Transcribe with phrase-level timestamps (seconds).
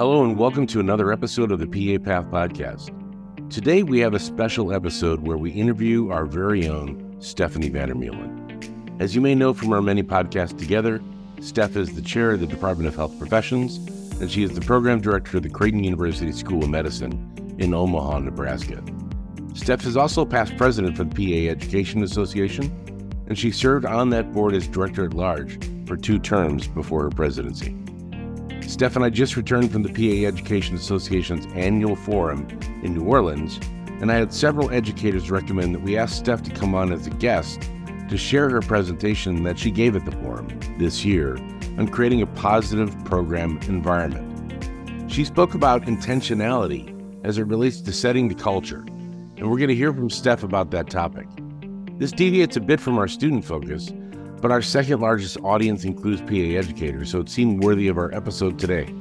[0.00, 2.88] Hello, and welcome to another episode of the PA Path Podcast.
[3.50, 8.98] Today, we have a special episode where we interview our very own Stephanie Vandermeulen.
[8.98, 11.02] As you may know from our many podcasts together,
[11.42, 13.76] Steph is the chair of the Department of Health Professions,
[14.22, 18.20] and she is the program director of the Creighton University School of Medicine in Omaha,
[18.20, 18.82] Nebraska.
[19.52, 22.72] Steph is also past president for the PA Education Association,
[23.26, 27.10] and she served on that board as director at large for two terms before her
[27.10, 27.76] presidency.
[28.66, 32.46] Steph and I just returned from the PA Education Association's annual forum
[32.82, 33.58] in New Orleans,
[34.00, 37.10] and I had several educators recommend that we ask Steph to come on as a
[37.10, 37.70] guest
[38.08, 41.36] to share her presentation that she gave at the forum this year
[41.78, 44.26] on creating a positive program environment.
[45.10, 48.84] She spoke about intentionality as it relates to setting the culture,
[49.36, 51.26] and we're going to hear from Steph about that topic.
[51.98, 53.92] This deviates a bit from our student focus,
[54.40, 58.58] but our second largest audience includes PA educators, so it seemed worthy of our episode
[58.58, 58.92] today.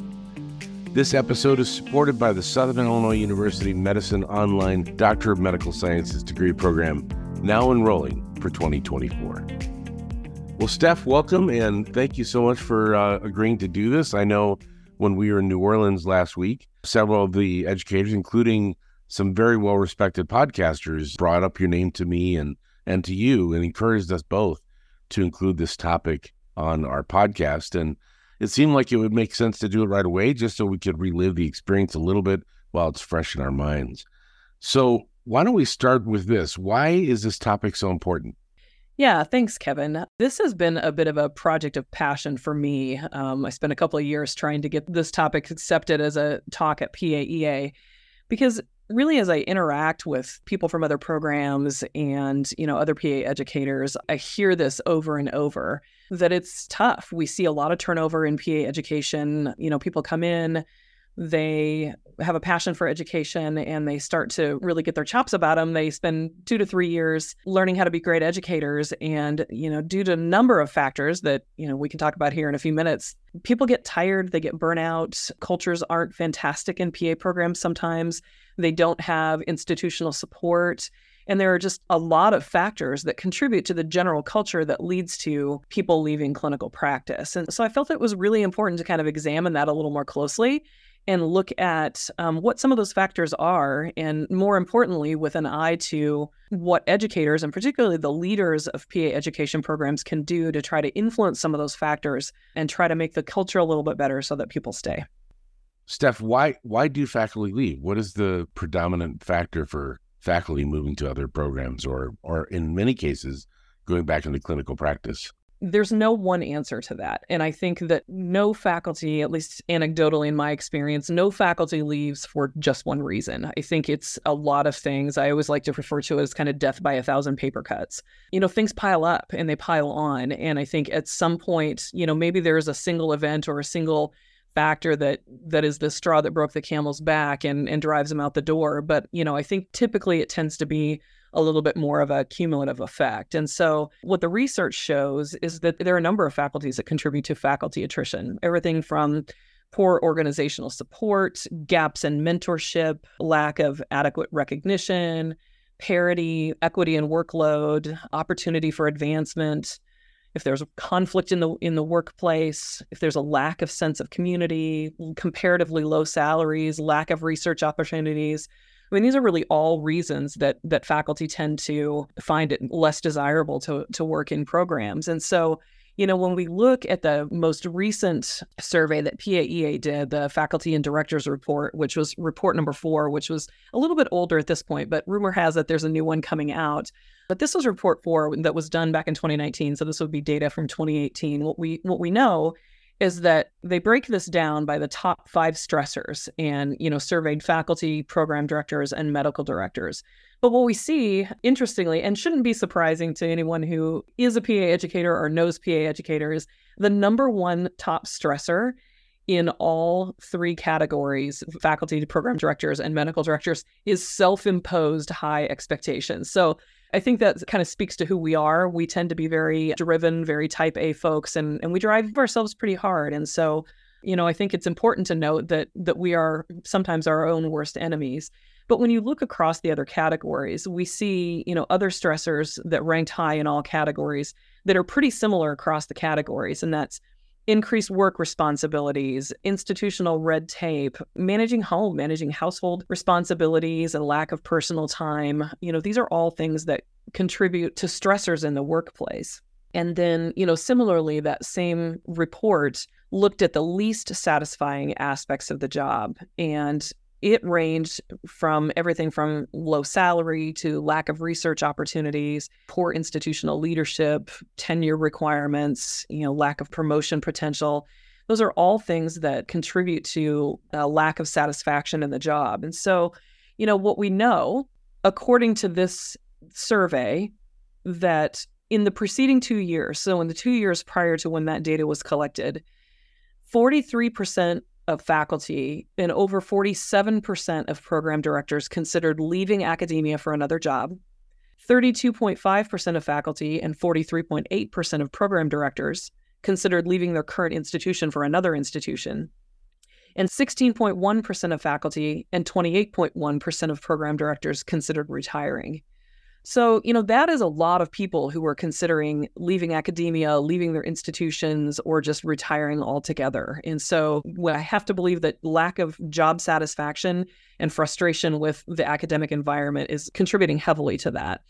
[0.92, 6.24] This episode is supported by the Southern Illinois University Medicine Online Doctor of Medical Sciences
[6.24, 7.08] degree program,
[7.42, 9.48] now enrolling for 2024.
[10.58, 14.14] Well, Steph, welcome and thank you so much for uh, agreeing to do this.
[14.14, 14.60] I know
[14.98, 18.76] when we were in New Orleans last week, several of the educators, including
[19.08, 23.54] some very well respected podcasters, brought up your name to me and, and to you
[23.54, 24.60] and encouraged us both
[25.10, 27.80] to include this topic on our podcast.
[27.80, 27.98] And
[28.40, 30.78] it seemed like it would make sense to do it right away just so we
[30.78, 34.06] could relive the experience a little bit while it's fresh in our minds.
[34.60, 36.58] So, why don't we start with this?
[36.58, 38.36] Why is this topic so important?
[38.98, 40.06] Yeah, thanks, Kevin.
[40.18, 42.98] This has been a bit of a project of passion for me.
[42.98, 46.42] Um, I spent a couple of years trying to get this topic accepted as a
[46.52, 47.72] talk at PAEA
[48.28, 53.08] because really as i interact with people from other programs and you know other pa
[53.08, 55.82] educators i hear this over and over
[56.12, 57.12] that it's tough.
[57.12, 59.54] We see a lot of turnover in pa education.
[59.58, 60.66] You know people come in
[61.20, 65.56] they have a passion for education and they start to really get their chops about
[65.56, 68.94] them they spend two to three years learning how to be great educators.
[69.02, 72.16] And you know due to a number of factors that you know we can talk
[72.16, 76.80] about here in a few minutes people get tired they get burnout cultures aren't fantastic
[76.80, 78.22] in pa programs sometimes.
[78.58, 80.90] They don't have institutional support.
[81.28, 84.84] And there are just a lot of factors that contribute to the general culture that
[84.84, 87.36] leads to people leaving clinical practice.
[87.36, 89.92] And so I felt it was really important to kind of examine that a little
[89.92, 90.64] more closely
[91.10, 95.48] and look at um, what some of those factors are, and more importantly, with an
[95.48, 100.62] eye to what educators and particularly the leaders of PA education programs can do to
[100.62, 103.82] try to influence some of those factors and try to make the culture a little
[103.82, 105.04] bit better so that people stay.
[105.88, 107.82] Steph, why why do faculty leave?
[107.82, 112.94] What is the predominant factor for faculty moving to other programs, or or in many
[112.94, 113.48] cases
[113.88, 115.32] going back into clinical practice?
[115.62, 117.26] There's no one answer to that.
[117.30, 122.26] And I think that no faculty, at least anecdotally in my experience, no faculty leaves
[122.26, 123.52] for just one reason.
[123.58, 125.18] I think it's a lot of things.
[125.18, 127.62] I always like to refer to it as kind of death by a thousand paper
[127.62, 128.02] cuts.
[128.32, 130.32] You know, things pile up and they pile on.
[130.32, 133.64] And I think at some point, you know, maybe there's a single event or a
[133.64, 134.14] single
[134.56, 138.20] factor that that is the straw that broke the camel's back and and drives them
[138.20, 138.82] out the door.
[138.82, 141.02] But, you know, I think typically it tends to be
[141.34, 143.36] a little bit more of a cumulative effect.
[143.36, 146.86] And so, what the research shows is that there are a number of faculties that
[146.86, 149.26] contribute to faculty attrition, everything from
[149.72, 155.36] poor organizational support, gaps in mentorship, lack of adequate recognition,
[155.80, 159.80] parity, equity in workload, opportunity for advancement.
[160.36, 164.12] If there's conflict in the in the workplace, if there's a lack of sense of
[164.12, 168.48] community, comparatively low salaries, lack of research opportunities,
[168.92, 173.02] I mean, these are really all reasons that that faculty tend to find it less
[173.02, 175.08] desirable to to work in programs.
[175.08, 175.60] And so,
[175.96, 180.74] you know, when we look at the most recent survey that PAEA did, the Faculty
[180.74, 184.48] and Directors Report, which was report number four, which was a little bit older at
[184.48, 186.92] this point, but rumor has it there's a new one coming out.
[187.28, 190.22] But this was report four that was done back in 2019, so this would be
[190.22, 191.44] data from 2018.
[191.44, 192.56] What we what we know
[193.00, 197.44] is that they break this down by the top five stressors and you know surveyed
[197.44, 200.04] faculty program directors and medical directors.
[200.42, 204.54] But what we see interestingly and shouldn't be surprising to anyone who is a pa
[204.54, 206.48] educator or knows pa educators
[206.78, 208.74] the number one top stressor
[209.28, 216.32] in all three categories faculty program directors and medical directors is self-imposed high expectations.
[216.32, 216.58] So
[216.94, 218.68] I think that kind of speaks to who we are.
[218.68, 222.56] We tend to be very driven, very type A folks, and, and we drive ourselves
[222.56, 223.14] pretty hard.
[223.14, 223.66] And so,
[224.02, 227.52] you know, I think it's important to note that that we are sometimes our own
[227.52, 228.32] worst enemies.
[228.68, 232.84] But when you look across the other categories, we see, you know, other stressors that
[232.84, 234.34] ranked high in all categories
[234.66, 236.62] that are pretty similar across the categories.
[236.62, 237.02] And that's
[237.50, 244.88] increased work responsibilities, institutional red tape, managing home, managing household responsibilities, and lack of personal
[244.88, 245.50] time.
[245.62, 249.42] You know, these are all things that contribute to stressors in the workplace.
[249.74, 255.60] And then, you know, similarly, that same report looked at the least satisfying aspects of
[255.60, 256.18] the job.
[256.38, 256.90] And
[257.22, 264.32] it ranged from everything from low salary to lack of research opportunities, poor institutional leadership,
[264.56, 267.86] tenure requirements, you know, lack of promotion potential.
[268.28, 272.64] Those are all things that contribute to a lack of satisfaction in the job.
[272.64, 273.14] And so,
[273.58, 274.70] you know, what we know,
[275.04, 276.16] according to this
[276.54, 277.32] survey,
[277.84, 281.64] that in the preceding two years, so in the two years prior to when that
[281.64, 282.64] data was collected,
[283.52, 290.98] 43% of faculty and over 47% of program directors considered leaving academia for another job.
[291.70, 298.56] 32.5% of faculty and 43.8% of program directors considered leaving their current institution for another
[298.56, 299.30] institution.
[300.16, 305.84] And 16.1% of faculty and 28.1% of program directors considered retiring.
[306.50, 310.74] So, you know, that is a lot of people who are considering leaving academia, leaving
[310.74, 313.62] their institutions, or just retiring altogether.
[313.66, 317.28] And so I have to believe that lack of job satisfaction
[317.60, 321.42] and frustration with the academic environment is contributing heavily to that.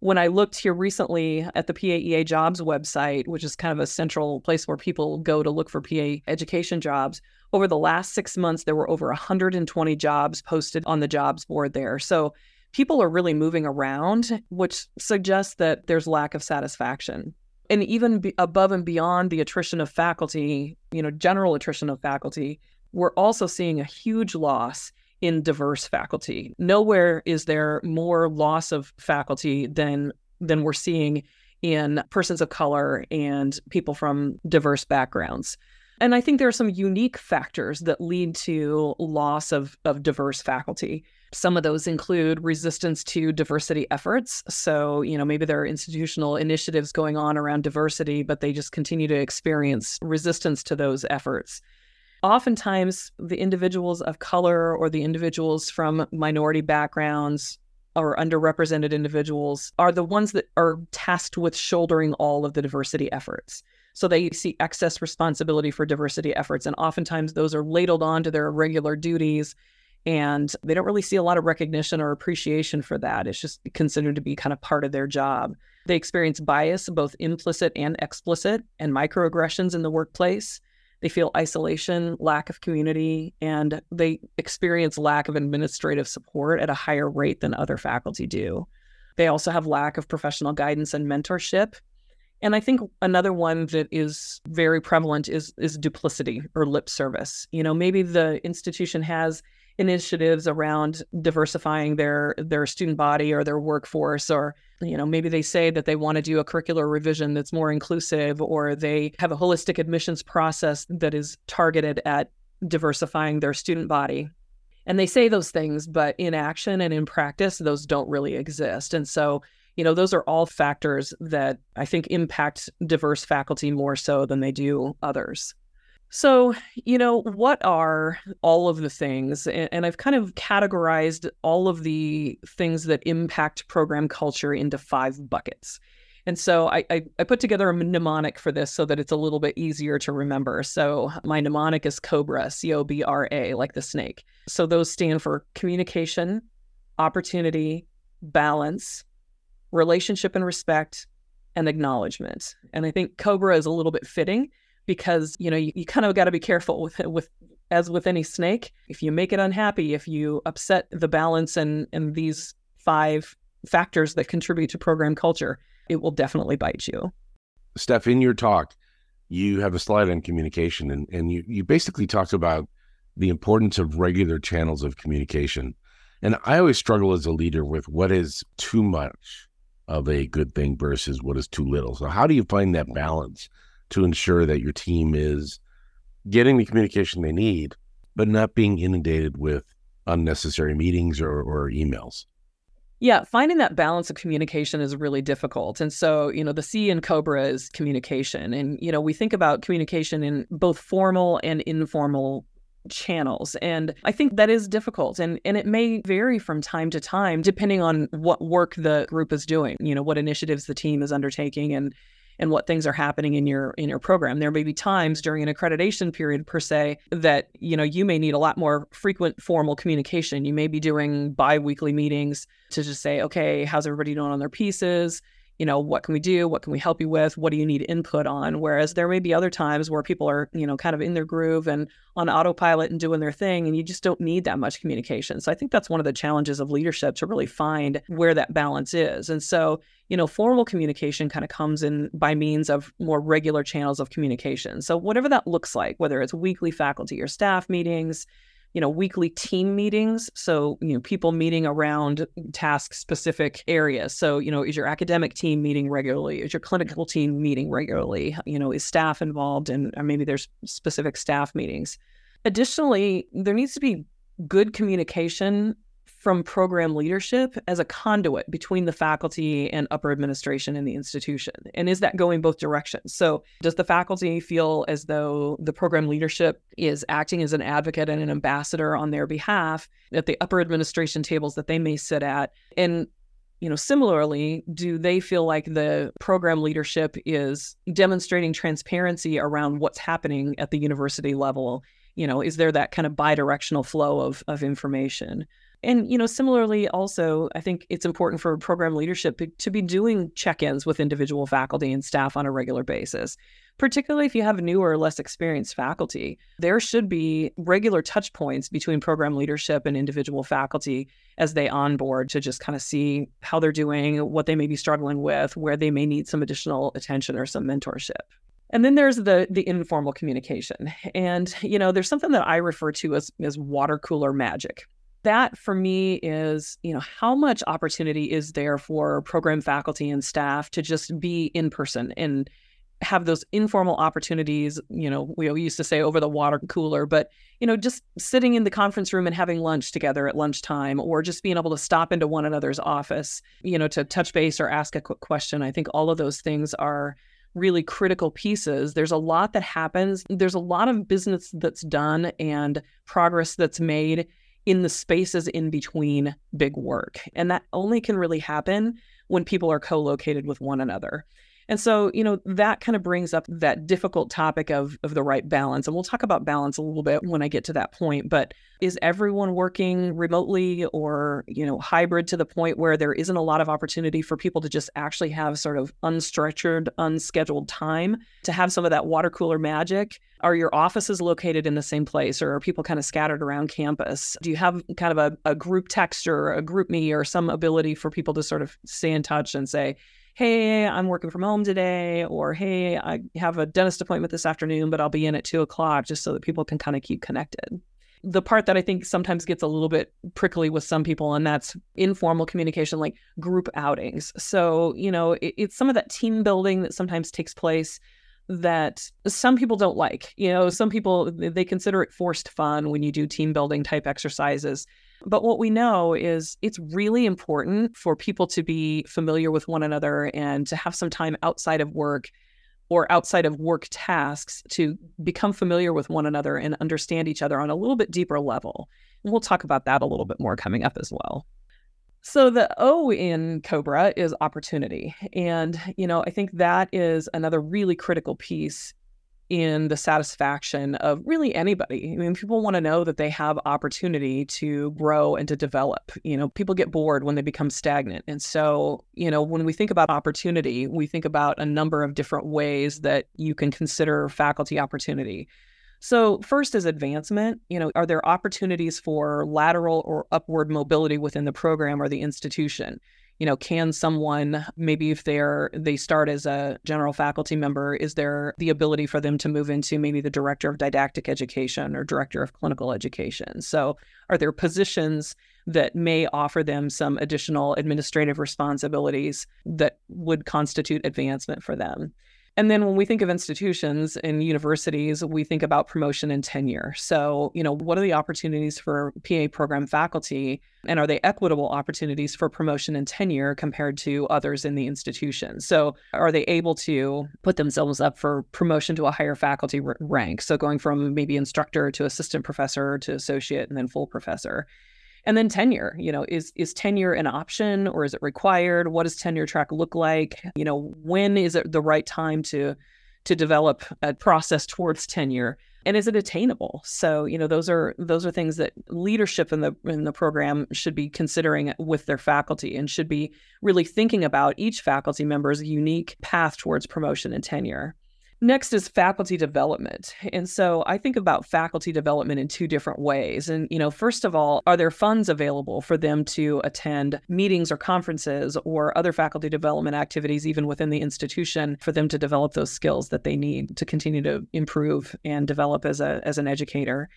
[0.00, 3.86] When I looked here recently at the PAEA jobs website, which is kind of a
[3.86, 7.20] central place where people go to look for PA education jobs,
[7.52, 11.74] over the last six months, there were over 120 jobs posted on the jobs board
[11.74, 11.98] there.
[11.98, 12.32] So
[12.72, 17.34] people are really moving around, which suggests that there's lack of satisfaction.
[17.68, 22.60] And even above and beyond the attrition of faculty, you know, general attrition of faculty,
[22.92, 26.54] we're also seeing a huge loss in diverse faculty.
[26.58, 31.22] Nowhere is there more loss of faculty than than we're seeing
[31.62, 35.56] in persons of color and people from diverse backgrounds.
[36.00, 40.42] And I think there are some unique factors that lead to loss of, of diverse
[40.42, 41.04] faculty.
[41.36, 44.42] Some of those include resistance to diversity efforts.
[44.48, 48.72] So, you know, maybe there are institutional initiatives going on around diversity, but they just
[48.72, 51.60] continue to experience resistance to those efforts.
[52.22, 57.58] Oftentimes, the individuals of color or the individuals from minority backgrounds
[57.94, 63.12] or underrepresented individuals are the ones that are tasked with shouldering all of the diversity
[63.12, 63.62] efforts.
[63.92, 66.64] So they see excess responsibility for diversity efforts.
[66.64, 69.54] And oftentimes those are ladled onto their regular duties
[70.06, 73.26] and they don't really see a lot of recognition or appreciation for that.
[73.26, 75.56] It's just considered to be kind of part of their job.
[75.86, 80.60] They experience bias, both implicit and explicit, and microaggressions in the workplace.
[81.02, 86.74] They feel isolation, lack of community, and they experience lack of administrative support at a
[86.74, 88.66] higher rate than other faculty do.
[89.16, 91.74] They also have lack of professional guidance and mentorship.
[92.42, 97.48] And I think another one that is very prevalent is is duplicity or lip service.
[97.50, 99.42] You know, maybe the institution has
[99.78, 105.42] initiatives around diversifying their their student body or their workforce or you know maybe they
[105.42, 109.32] say that they want to do a curricular revision that's more inclusive or they have
[109.32, 112.30] a holistic admissions process that is targeted at
[112.66, 114.30] diversifying their student body.
[114.86, 118.94] And they say those things but in action and in practice those don't really exist.
[118.94, 119.42] And so
[119.76, 124.40] you know those are all factors that i think impact diverse faculty more so than
[124.40, 125.54] they do others
[126.10, 129.46] so, you know, what are all of the things?
[129.46, 135.28] And, I've kind of categorized all of the things that impact program culture into five
[135.28, 135.80] buckets.
[136.26, 139.16] And so I, I, I, put together a mnemonic for this so that it's a
[139.16, 140.62] little bit easier to remember.
[140.64, 144.24] So my mnemonic is COBRA, C O B R A, like the snake.
[144.48, 146.42] So those stand for communication,
[146.98, 147.86] opportunity,
[148.22, 149.04] balance,
[149.70, 151.06] relationship and respect,
[151.54, 152.56] and acknowledgement.
[152.72, 154.48] And I think COBRA is a little bit fitting
[154.86, 157.28] because you know you, you kind of got to be careful with with
[157.70, 161.86] as with any snake if you make it unhappy if you upset the balance and
[161.92, 167.12] and these five factors that contribute to program culture it will definitely bite you.
[167.76, 168.74] Steph in your talk
[169.28, 172.68] you have a slide on communication and, and you, you basically talked about
[173.16, 175.74] the importance of regular channels of communication.
[176.22, 179.48] And i always struggle as a leader with what is too much
[179.88, 181.94] of a good thing versus what is too little.
[181.94, 183.48] So how do you find that balance
[183.90, 185.60] to ensure that your team is
[186.28, 187.74] getting the communication they need,
[188.14, 189.64] but not being inundated with
[190.06, 192.26] unnecessary meetings or, or emails.
[192.98, 195.80] Yeah, finding that balance of communication is really difficult.
[195.80, 198.54] And so, you know, the C in Cobra is communication.
[198.54, 202.46] And, you know, we think about communication in both formal and informal
[202.88, 203.54] channels.
[203.56, 205.18] And I think that is difficult.
[205.18, 209.32] And and it may vary from time to time depending on what work the group
[209.32, 211.92] is doing, you know, what initiatives the team is undertaking and
[212.38, 214.38] and what things are happening in your in your program.
[214.38, 218.18] There may be times during an accreditation period per se that you know you may
[218.18, 220.44] need a lot more frequent formal communication.
[220.44, 224.48] You may be doing bi-weekly meetings to just say, okay, how's everybody doing on their
[224.48, 225.22] pieces?
[225.58, 226.46] You know, what can we do?
[226.48, 227.38] What can we help you with?
[227.38, 228.60] What do you need input on?
[228.60, 231.24] Whereas there may be other times where people are, you know, kind of in their
[231.24, 234.80] groove and on autopilot and doing their thing, and you just don't need that much
[234.80, 235.40] communication.
[235.40, 238.52] So I think that's one of the challenges of leadership to really find where that
[238.54, 239.30] balance is.
[239.30, 243.62] And so, you know, formal communication kind of comes in by means of more regular
[243.62, 244.82] channels of communication.
[244.82, 248.26] So whatever that looks like, whether it's weekly faculty or staff meetings,
[248.72, 254.12] you know weekly team meetings so you know people meeting around task specific areas.
[254.16, 256.42] So you know is your academic team meeting regularly?
[256.42, 258.36] Is your clinical team meeting regularly?
[258.46, 261.98] You know is staff involved and uh, maybe there's specific staff meetings?
[262.44, 264.04] Additionally there needs to be
[264.46, 265.74] good communication
[266.18, 271.54] from program leadership as a conduit between the faculty and upper administration in the institution?
[271.74, 273.14] And is that going both directions?
[273.14, 278.08] So, does the faculty feel as though the program leadership is acting as an advocate
[278.08, 282.22] and an ambassador on their behalf at the upper administration tables that they may sit
[282.22, 282.52] at?
[282.76, 283.08] And
[283.60, 289.98] you know, similarly, do they feel like the program leadership is demonstrating transparency around what's
[289.98, 291.82] happening at the university level?
[292.16, 295.46] You know, is there that kind of bi-directional flow of, of information?
[295.82, 300.32] And, you know, similarly, also, I think it's important for program leadership to be doing
[300.34, 303.36] check ins with individual faculty and staff on a regular basis,
[303.78, 306.38] particularly if you have newer or less experienced faculty.
[306.58, 312.30] There should be regular touch points between program leadership and individual faculty as they onboard
[312.30, 315.76] to just kind of see how they're doing, what they may be struggling with, where
[315.76, 318.14] they may need some additional attention or some mentorship.
[318.70, 320.92] And then there's the the informal communication.
[321.14, 324.88] And you know, there's something that I refer to as as water cooler magic
[325.26, 330.24] that for me is, you know, how much opportunity is there for program faculty and
[330.24, 332.48] staff to just be in person and
[333.02, 337.28] have those informal opportunities, you know, we used to say over the water cooler, but
[337.60, 341.22] you know, just sitting in the conference room and having lunch together at lunchtime or
[341.22, 344.68] just being able to stop into one another's office, you know, to touch base or
[344.68, 345.60] ask a quick question.
[345.60, 347.16] I think all of those things are
[347.54, 348.94] really critical pieces.
[348.94, 350.24] There's a lot that happens.
[350.30, 354.26] There's a lot of business that's done and progress that's made
[354.66, 357.20] in the spaces in between big work.
[357.34, 361.24] And that only can really happen when people are co located with one another.
[361.68, 365.22] And so, you know, that kind of brings up that difficult topic of of the
[365.22, 365.86] right balance.
[365.86, 368.54] And we'll talk about balance a little bit when I get to that point, but
[368.80, 373.42] is everyone working remotely or, you know, hybrid to the point where there isn't a
[373.42, 378.52] lot of opportunity for people to just actually have sort of unstructured, unscheduled time to
[378.52, 380.20] have some of that water cooler magic?
[380.42, 383.68] Are your offices located in the same place or are people kind of scattered around
[383.68, 384.36] campus?
[384.42, 387.94] Do you have kind of a, a group text or a GroupMe or some ability
[387.94, 389.96] for people to sort of stay in touch and say,
[390.36, 394.90] hey, I'm working from home today, or hey, I have a dentist appointment this afternoon,
[394.90, 397.22] but I'll be in at two o'clock just so that people can kind of keep
[397.22, 397.80] connected.
[398.22, 401.46] The part that I think sometimes gets a little bit prickly with some people, and
[401.46, 404.30] that's informal communication, like group outings.
[404.36, 407.98] So, you know, it, it's some of that team building that sometimes takes place
[408.50, 410.34] that some people don't like.
[410.36, 414.06] You know, some people they consider it forced fun when you do team building type
[414.06, 414.86] exercises.
[415.24, 419.82] But what we know is it's really important for people to be familiar with one
[419.82, 422.28] another and to have some time outside of work
[422.88, 427.60] or outside of work tasks to become familiar with one another and understand each other
[427.60, 428.88] on a little bit deeper level.
[429.24, 431.46] And we'll talk about that a little bit more coming up as well.
[432.22, 435.14] So the O in Cobra is opportunity.
[435.32, 438.94] And, you know, I think that is another really critical piece
[439.48, 442.12] in the satisfaction of really anybody.
[442.12, 446.12] I mean, people want to know that they have opportunity to grow and to develop.
[446.24, 448.24] You know, people get bored when they become stagnant.
[448.26, 452.14] And so, you know, when we think about opportunity, we think about a number of
[452.14, 455.48] different ways that you can consider faculty opportunity.
[456.00, 457.60] So, first is advancement.
[457.68, 462.20] You know, are there opportunities for lateral or upward mobility within the program or the
[462.20, 463.00] institution?
[463.38, 468.14] You know can someone maybe if they're they start as a general faculty member is
[468.14, 472.04] there the ability for them to move into maybe the director of didactic education or
[472.04, 473.60] director of clinical education?
[473.60, 473.96] So
[474.30, 481.62] are there positions that may offer them some additional administrative responsibilities that would constitute advancement
[481.62, 482.12] for them
[482.56, 486.94] and then when we think of institutions and universities, we think about promotion and tenure.
[486.96, 491.68] So, you know, what are the opportunities for PA program faculty and are they equitable
[491.68, 495.60] opportunities for promotion and tenure compared to others in the institution?
[495.60, 500.40] So, are they able to put themselves up for promotion to a higher faculty rank?
[500.40, 504.66] So, going from maybe instructor to assistant professor to associate and then full professor.
[505.26, 508.88] And then tenure, you know, is is tenure an option or is it required?
[508.88, 510.40] What does tenure track look like?
[510.54, 512.76] You know, when is it the right time to
[513.24, 515.58] to develop a process towards tenure?
[515.84, 516.82] And is it attainable?
[516.84, 520.68] So, you know, those are those are things that leadership in the in the program
[520.72, 525.62] should be considering with their faculty and should be really thinking about each faculty member's
[525.62, 527.96] unique path towards promotion and tenure.
[528.40, 530.14] Next is faculty development.
[530.32, 533.48] And so I think about faculty development in two different ways.
[533.48, 537.72] And, you know, first of all, are there funds available for them to attend meetings
[537.72, 542.52] or conferences or other faculty development activities, even within the institution, for them to develop
[542.52, 546.46] those skills that they need to continue to improve and develop as, a, as an
[546.46, 547.08] educator?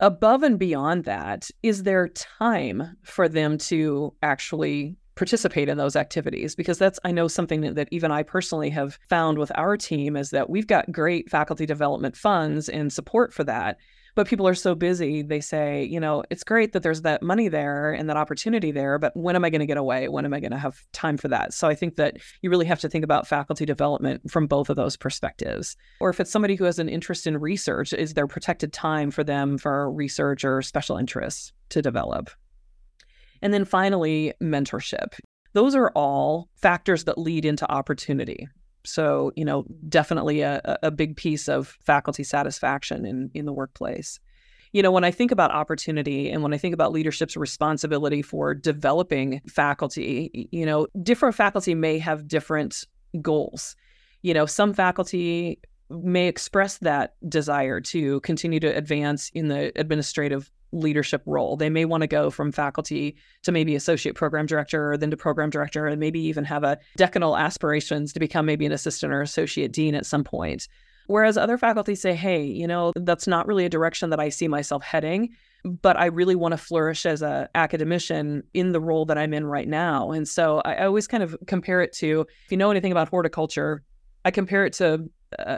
[0.00, 6.54] Above and beyond that, is there time for them to actually participate in those activities
[6.54, 10.30] because that's i know something that, even i personally have found with our team is
[10.30, 13.78] that we've got great faculty development funds and support for that
[14.14, 17.48] but people are so busy they say you know it's great that there's that money
[17.48, 20.08] there and that opportunity there but when am i going to get away?
[20.08, 21.52] When am i going to have time for that?
[21.52, 24.76] So i think that you really have to think about faculty development from both of
[24.76, 25.76] those perspectives.
[25.98, 29.24] Or if it's somebody who has an interest in research is there protected time for
[29.24, 32.30] them for research or special interests to develop
[33.42, 35.18] and then finally, mentorship.
[35.54, 38.48] Those are all factors that lead into opportunity.
[38.84, 44.18] So, you know, definitely a, a big piece of faculty satisfaction in, in the workplace.
[44.72, 48.54] You know, when I think about opportunity and when I think about leadership's responsibility for
[48.54, 52.84] developing faculty, you know, different faculty may have different
[53.20, 53.76] goals.
[54.22, 60.50] You know, some faculty may express that desire to continue to advance in the administrative
[60.72, 61.56] leadership role.
[61.56, 65.50] They may want to go from faculty to maybe associate program director, then to program
[65.50, 69.72] director, and maybe even have a decanal aspirations to become maybe an assistant or associate
[69.72, 70.68] dean at some point.
[71.06, 74.46] Whereas other faculty say, hey, you know, that's not really a direction that I see
[74.46, 75.30] myself heading,
[75.64, 79.46] but I really want to flourish as an academician in the role that I'm in
[79.46, 80.10] right now.
[80.10, 83.82] And so I always kind of compare it to if you know anything about horticulture,
[84.26, 85.08] I compare it to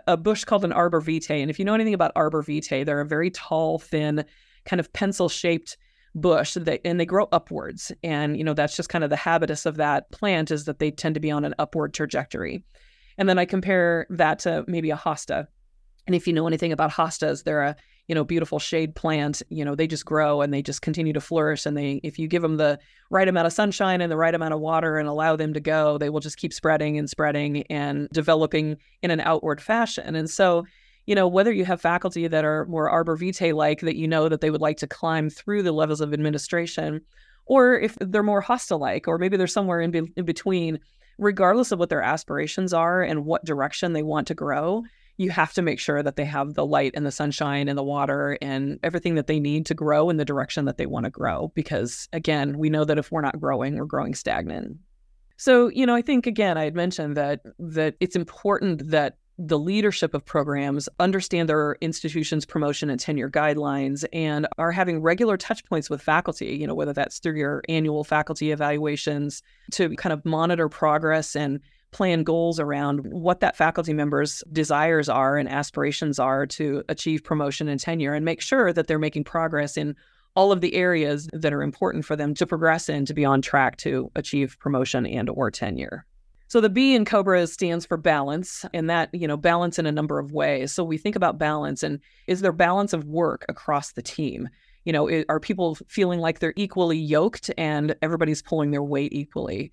[0.07, 1.41] a bush called an arbor vitae.
[1.41, 4.25] And if you know anything about arbor vitae, they're a very tall, thin,
[4.65, 5.77] kind of pencil shaped
[6.15, 7.93] bush that, and they grow upwards.
[8.03, 10.91] And you know that's just kind of the habitus of that plant is that they
[10.91, 12.65] tend to be on an upward trajectory.
[13.19, 15.47] And then i compare that to maybe a hosta.
[16.07, 17.77] And if you know anything about hostas they're a
[18.09, 19.43] you know beautiful shade plant.
[19.51, 21.65] You know they just grow and they just continue to flourish.
[21.65, 22.79] And they if you give them the
[23.11, 25.99] right amount of sunshine and the right amount of water and allow them to go
[25.99, 30.17] they will just keep spreading and spreading and developing in an outward fashion.
[30.17, 30.65] And so
[31.11, 34.29] you know, whether you have faculty that are more arbor vitae like that you know
[34.29, 37.01] that they would like to climb through the levels of administration,
[37.47, 40.79] or if they're more hosta like, or maybe they're somewhere in, be- in between,
[41.19, 44.85] regardless of what their aspirations are and what direction they want to grow,
[45.17, 47.83] you have to make sure that they have the light and the sunshine and the
[47.83, 51.11] water and everything that they need to grow in the direction that they want to
[51.11, 51.51] grow.
[51.57, 54.77] Because again, we know that if we're not growing, we're growing stagnant.
[55.39, 59.59] So, you know, I think again, I had mentioned that that it's important that the
[59.59, 65.65] leadership of programs understand their institution's promotion and tenure guidelines and are having regular touch
[65.65, 70.23] points with faculty, you know, whether that's through your annual faculty evaluations to kind of
[70.27, 76.47] monitor progress and plan goals around what that faculty member's desires are and aspirations are
[76.47, 79.97] to achieve promotion and tenure and make sure that they're making progress in
[80.37, 83.41] all of the areas that are important for them to progress in to be on
[83.41, 86.05] track to achieve promotion and or tenure.
[86.51, 89.93] So the B in Cobra stands for balance, and that, you know, balance in a
[89.93, 90.73] number of ways.
[90.73, 94.49] So we think about balance and is there balance of work across the team?
[94.85, 99.13] You know, it, are people feeling like they're equally yoked and everybody's pulling their weight
[99.13, 99.71] equally?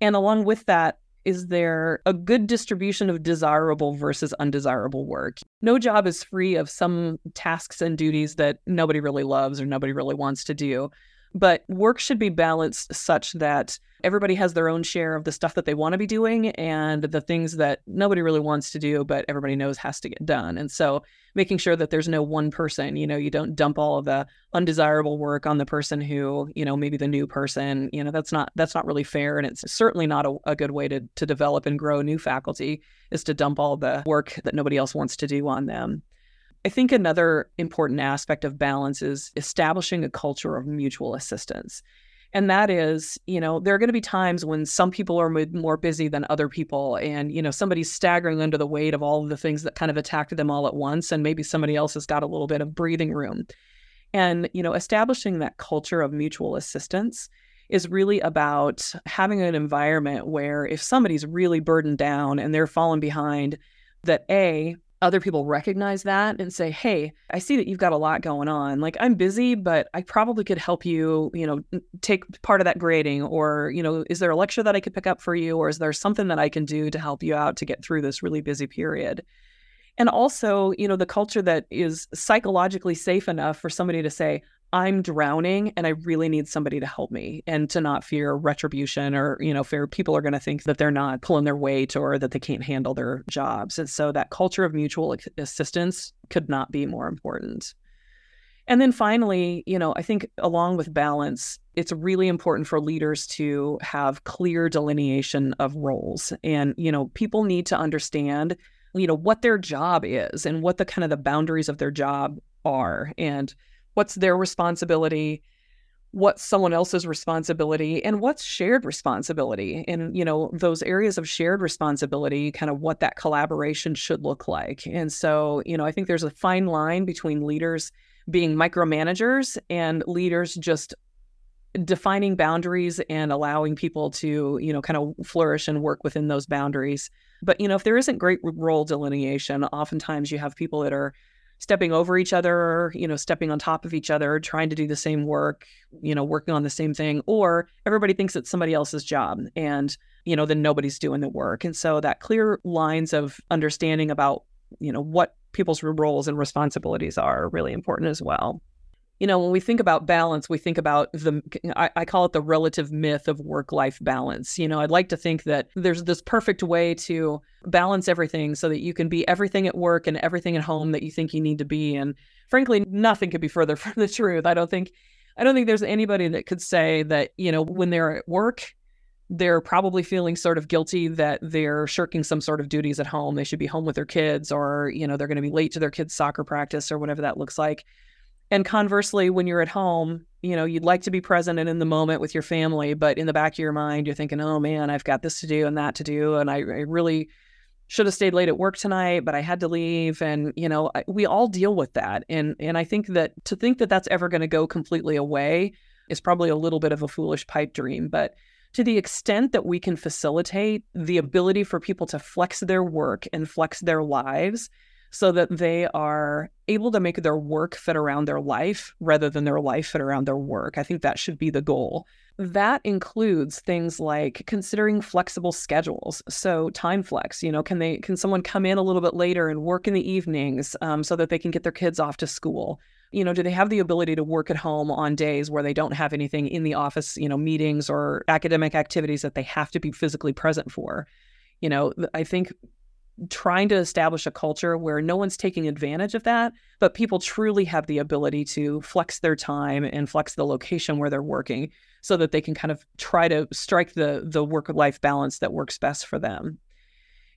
[0.00, 5.38] And along with that, is there a good distribution of desirable versus undesirable work?
[5.62, 9.92] No job is free of some tasks and duties that nobody really loves or nobody
[9.92, 10.90] really wants to do.
[11.34, 15.54] But work should be balanced such that everybody has their own share of the stuff
[15.54, 19.04] that they want to be doing and the things that nobody really wants to do,
[19.04, 20.56] but everybody knows has to get done.
[20.56, 21.02] And so
[21.34, 24.26] making sure that there's no one person, you know, you don't dump all of the
[24.52, 28.32] undesirable work on the person who, you know, maybe the new person, you know, that's
[28.32, 29.38] not that's not really fair.
[29.38, 32.82] And it's certainly not a, a good way to to develop and grow new faculty
[33.10, 36.02] is to dump all the work that nobody else wants to do on them.
[36.64, 41.82] I think another important aspect of balance is establishing a culture of mutual assistance.
[42.34, 45.30] And that is, you know, there are going to be times when some people are
[45.30, 46.96] more busy than other people.
[46.96, 49.90] And, you know, somebody's staggering under the weight of all of the things that kind
[49.90, 51.10] of attacked them all at once.
[51.10, 53.46] And maybe somebody else has got a little bit of breathing room.
[54.12, 57.30] And, you know, establishing that culture of mutual assistance
[57.70, 63.00] is really about having an environment where if somebody's really burdened down and they're falling
[63.00, 63.58] behind,
[64.04, 67.96] that A, other people recognize that and say, "Hey, I see that you've got a
[67.96, 68.80] lot going on.
[68.80, 71.60] Like I'm busy, but I probably could help you, you know,
[72.00, 74.94] take part of that grading or, you know, is there a lecture that I could
[74.94, 77.34] pick up for you or is there something that I can do to help you
[77.34, 79.24] out to get through this really busy period?"
[79.98, 84.42] And also, you know, the culture that is psychologically safe enough for somebody to say,
[84.72, 89.14] I'm drowning and I really need somebody to help me and to not fear retribution
[89.14, 91.96] or, you know, fear people are going to think that they're not pulling their weight
[91.96, 93.78] or that they can't handle their jobs.
[93.78, 97.74] And so that culture of mutual assistance could not be more important.
[98.66, 103.26] And then finally, you know, I think along with balance, it's really important for leaders
[103.28, 106.34] to have clear delineation of roles.
[106.44, 108.58] And, you know, people need to understand,
[108.94, 111.90] you know, what their job is and what the kind of the boundaries of their
[111.90, 113.12] job are.
[113.16, 113.54] And
[113.98, 115.42] what's their responsibility
[116.12, 119.84] what's someone else's responsibility and what's shared responsibility.
[119.86, 124.48] And you know those areas of shared responsibility kind of what that collaboration should look
[124.48, 124.86] like.
[124.86, 127.90] And so you know i think there's a fine line between leaders
[128.30, 130.94] being micromanagers and leaders just
[131.84, 136.46] defining boundaries and allowing people to you know kind of flourish and work within those
[136.46, 137.10] boundaries.
[137.42, 141.12] But you know if there isn't great role delineation oftentimes you have people that are
[141.58, 144.86] stepping over each other, you know, stepping on top of each other, trying to do
[144.86, 145.66] the same work,
[146.00, 149.96] you know, working on the same thing, or everybody thinks it's somebody else's job and,
[150.24, 151.64] you know, then nobody's doing the work.
[151.64, 154.44] And so that clear lines of understanding about,
[154.78, 158.62] you know, what people's roles and responsibilities are really important as well
[159.18, 161.42] you know, when we think about balance, we think about the,
[161.76, 164.58] I, I call it the relative myth of work life balance.
[164.58, 168.68] You know, I'd like to think that there's this perfect way to balance everything so
[168.68, 171.40] that you can be everything at work and everything at home that you think you
[171.40, 171.96] need to be.
[171.96, 172.14] And
[172.48, 174.46] frankly, nothing could be further from the truth.
[174.46, 174.92] I don't think,
[175.36, 178.72] I don't think there's anybody that could say that, you know, when they're at work,
[179.30, 183.34] they're probably feeling sort of guilty that they're shirking some sort of duties at home.
[183.34, 185.72] They should be home with their kids or, you know, they're going to be late
[185.72, 187.84] to their kids' soccer practice or whatever that looks like
[188.50, 191.78] and conversely, when you're at home, you know, you'd like to be present and in
[191.78, 194.60] the moment with your family, but in the back of your mind, you're thinking, oh
[194.60, 196.36] man, I've got this to do and that to do.
[196.36, 197.28] And I, I really
[197.88, 200.22] should have stayed late at work tonight, but I had to leave.
[200.22, 202.24] And, you know, we all deal with that.
[202.28, 205.72] And, and I think that to think that that's ever going to go completely away
[206.08, 208.08] is probably a little bit of a foolish pipe dream.
[208.08, 208.34] But
[208.74, 213.26] to the extent that we can facilitate the ability for people to flex their work
[213.32, 214.70] and flex their lives
[215.10, 219.44] so that they are able to make their work fit around their life rather than
[219.44, 220.76] their life fit around their work.
[220.76, 222.06] I think that should be the goal.
[222.36, 226.22] That includes things like considering flexible schedules.
[226.28, 229.48] So time flex, you know, can they can someone come in a little bit later
[229.48, 232.26] and work in the evenings um, so that they can get their kids off to
[232.26, 232.78] school?
[233.10, 235.72] You know, do they have the ability to work at home on days where they
[235.72, 239.70] don't have anything in the office, you know, meetings or academic activities that they have
[239.70, 241.06] to be physically present for?
[241.60, 242.52] You know, I think
[243.30, 247.64] trying to establish a culture where no one's taking advantage of that, but people truly
[247.64, 252.16] have the ability to flex their time and flex the location where they're working so
[252.16, 255.78] that they can kind of try to strike the the work life balance that works
[255.78, 256.58] best for them.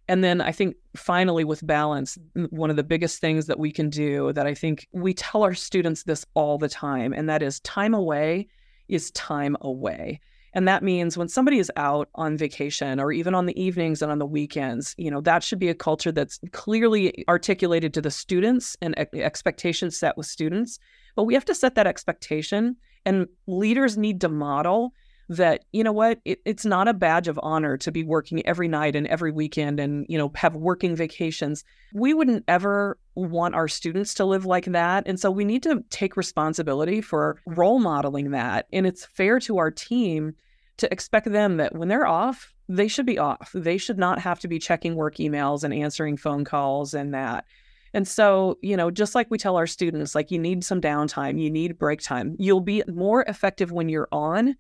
[0.07, 2.17] And then I think finally with balance,
[2.49, 5.53] one of the biggest things that we can do that I think we tell our
[5.53, 8.47] students this all the time and that is time away
[8.87, 10.19] is time away.
[10.53, 14.11] And that means when somebody is out on vacation or even on the evenings and
[14.11, 18.11] on the weekends, you know, that should be a culture that's clearly articulated to the
[18.11, 20.77] students and expectations set with students.
[21.15, 24.93] But we have to set that expectation, and leaders need to model
[25.31, 28.67] that you know what it, it's not a badge of honor to be working every
[28.67, 31.63] night and every weekend and you know have working vacations.
[31.93, 35.83] We wouldn't ever want our students to live like that and so we need to
[35.89, 40.33] take responsibility for role modeling that and it's fair to our team
[40.77, 43.51] to expect them that when they're off they should be off.
[43.53, 47.45] They should not have to be checking work emails and answering phone calls and that.
[47.93, 51.41] And so, you know, just like we tell our students, like you need some downtime,
[51.41, 52.35] you need break time.
[52.39, 54.55] You'll be more effective when you're on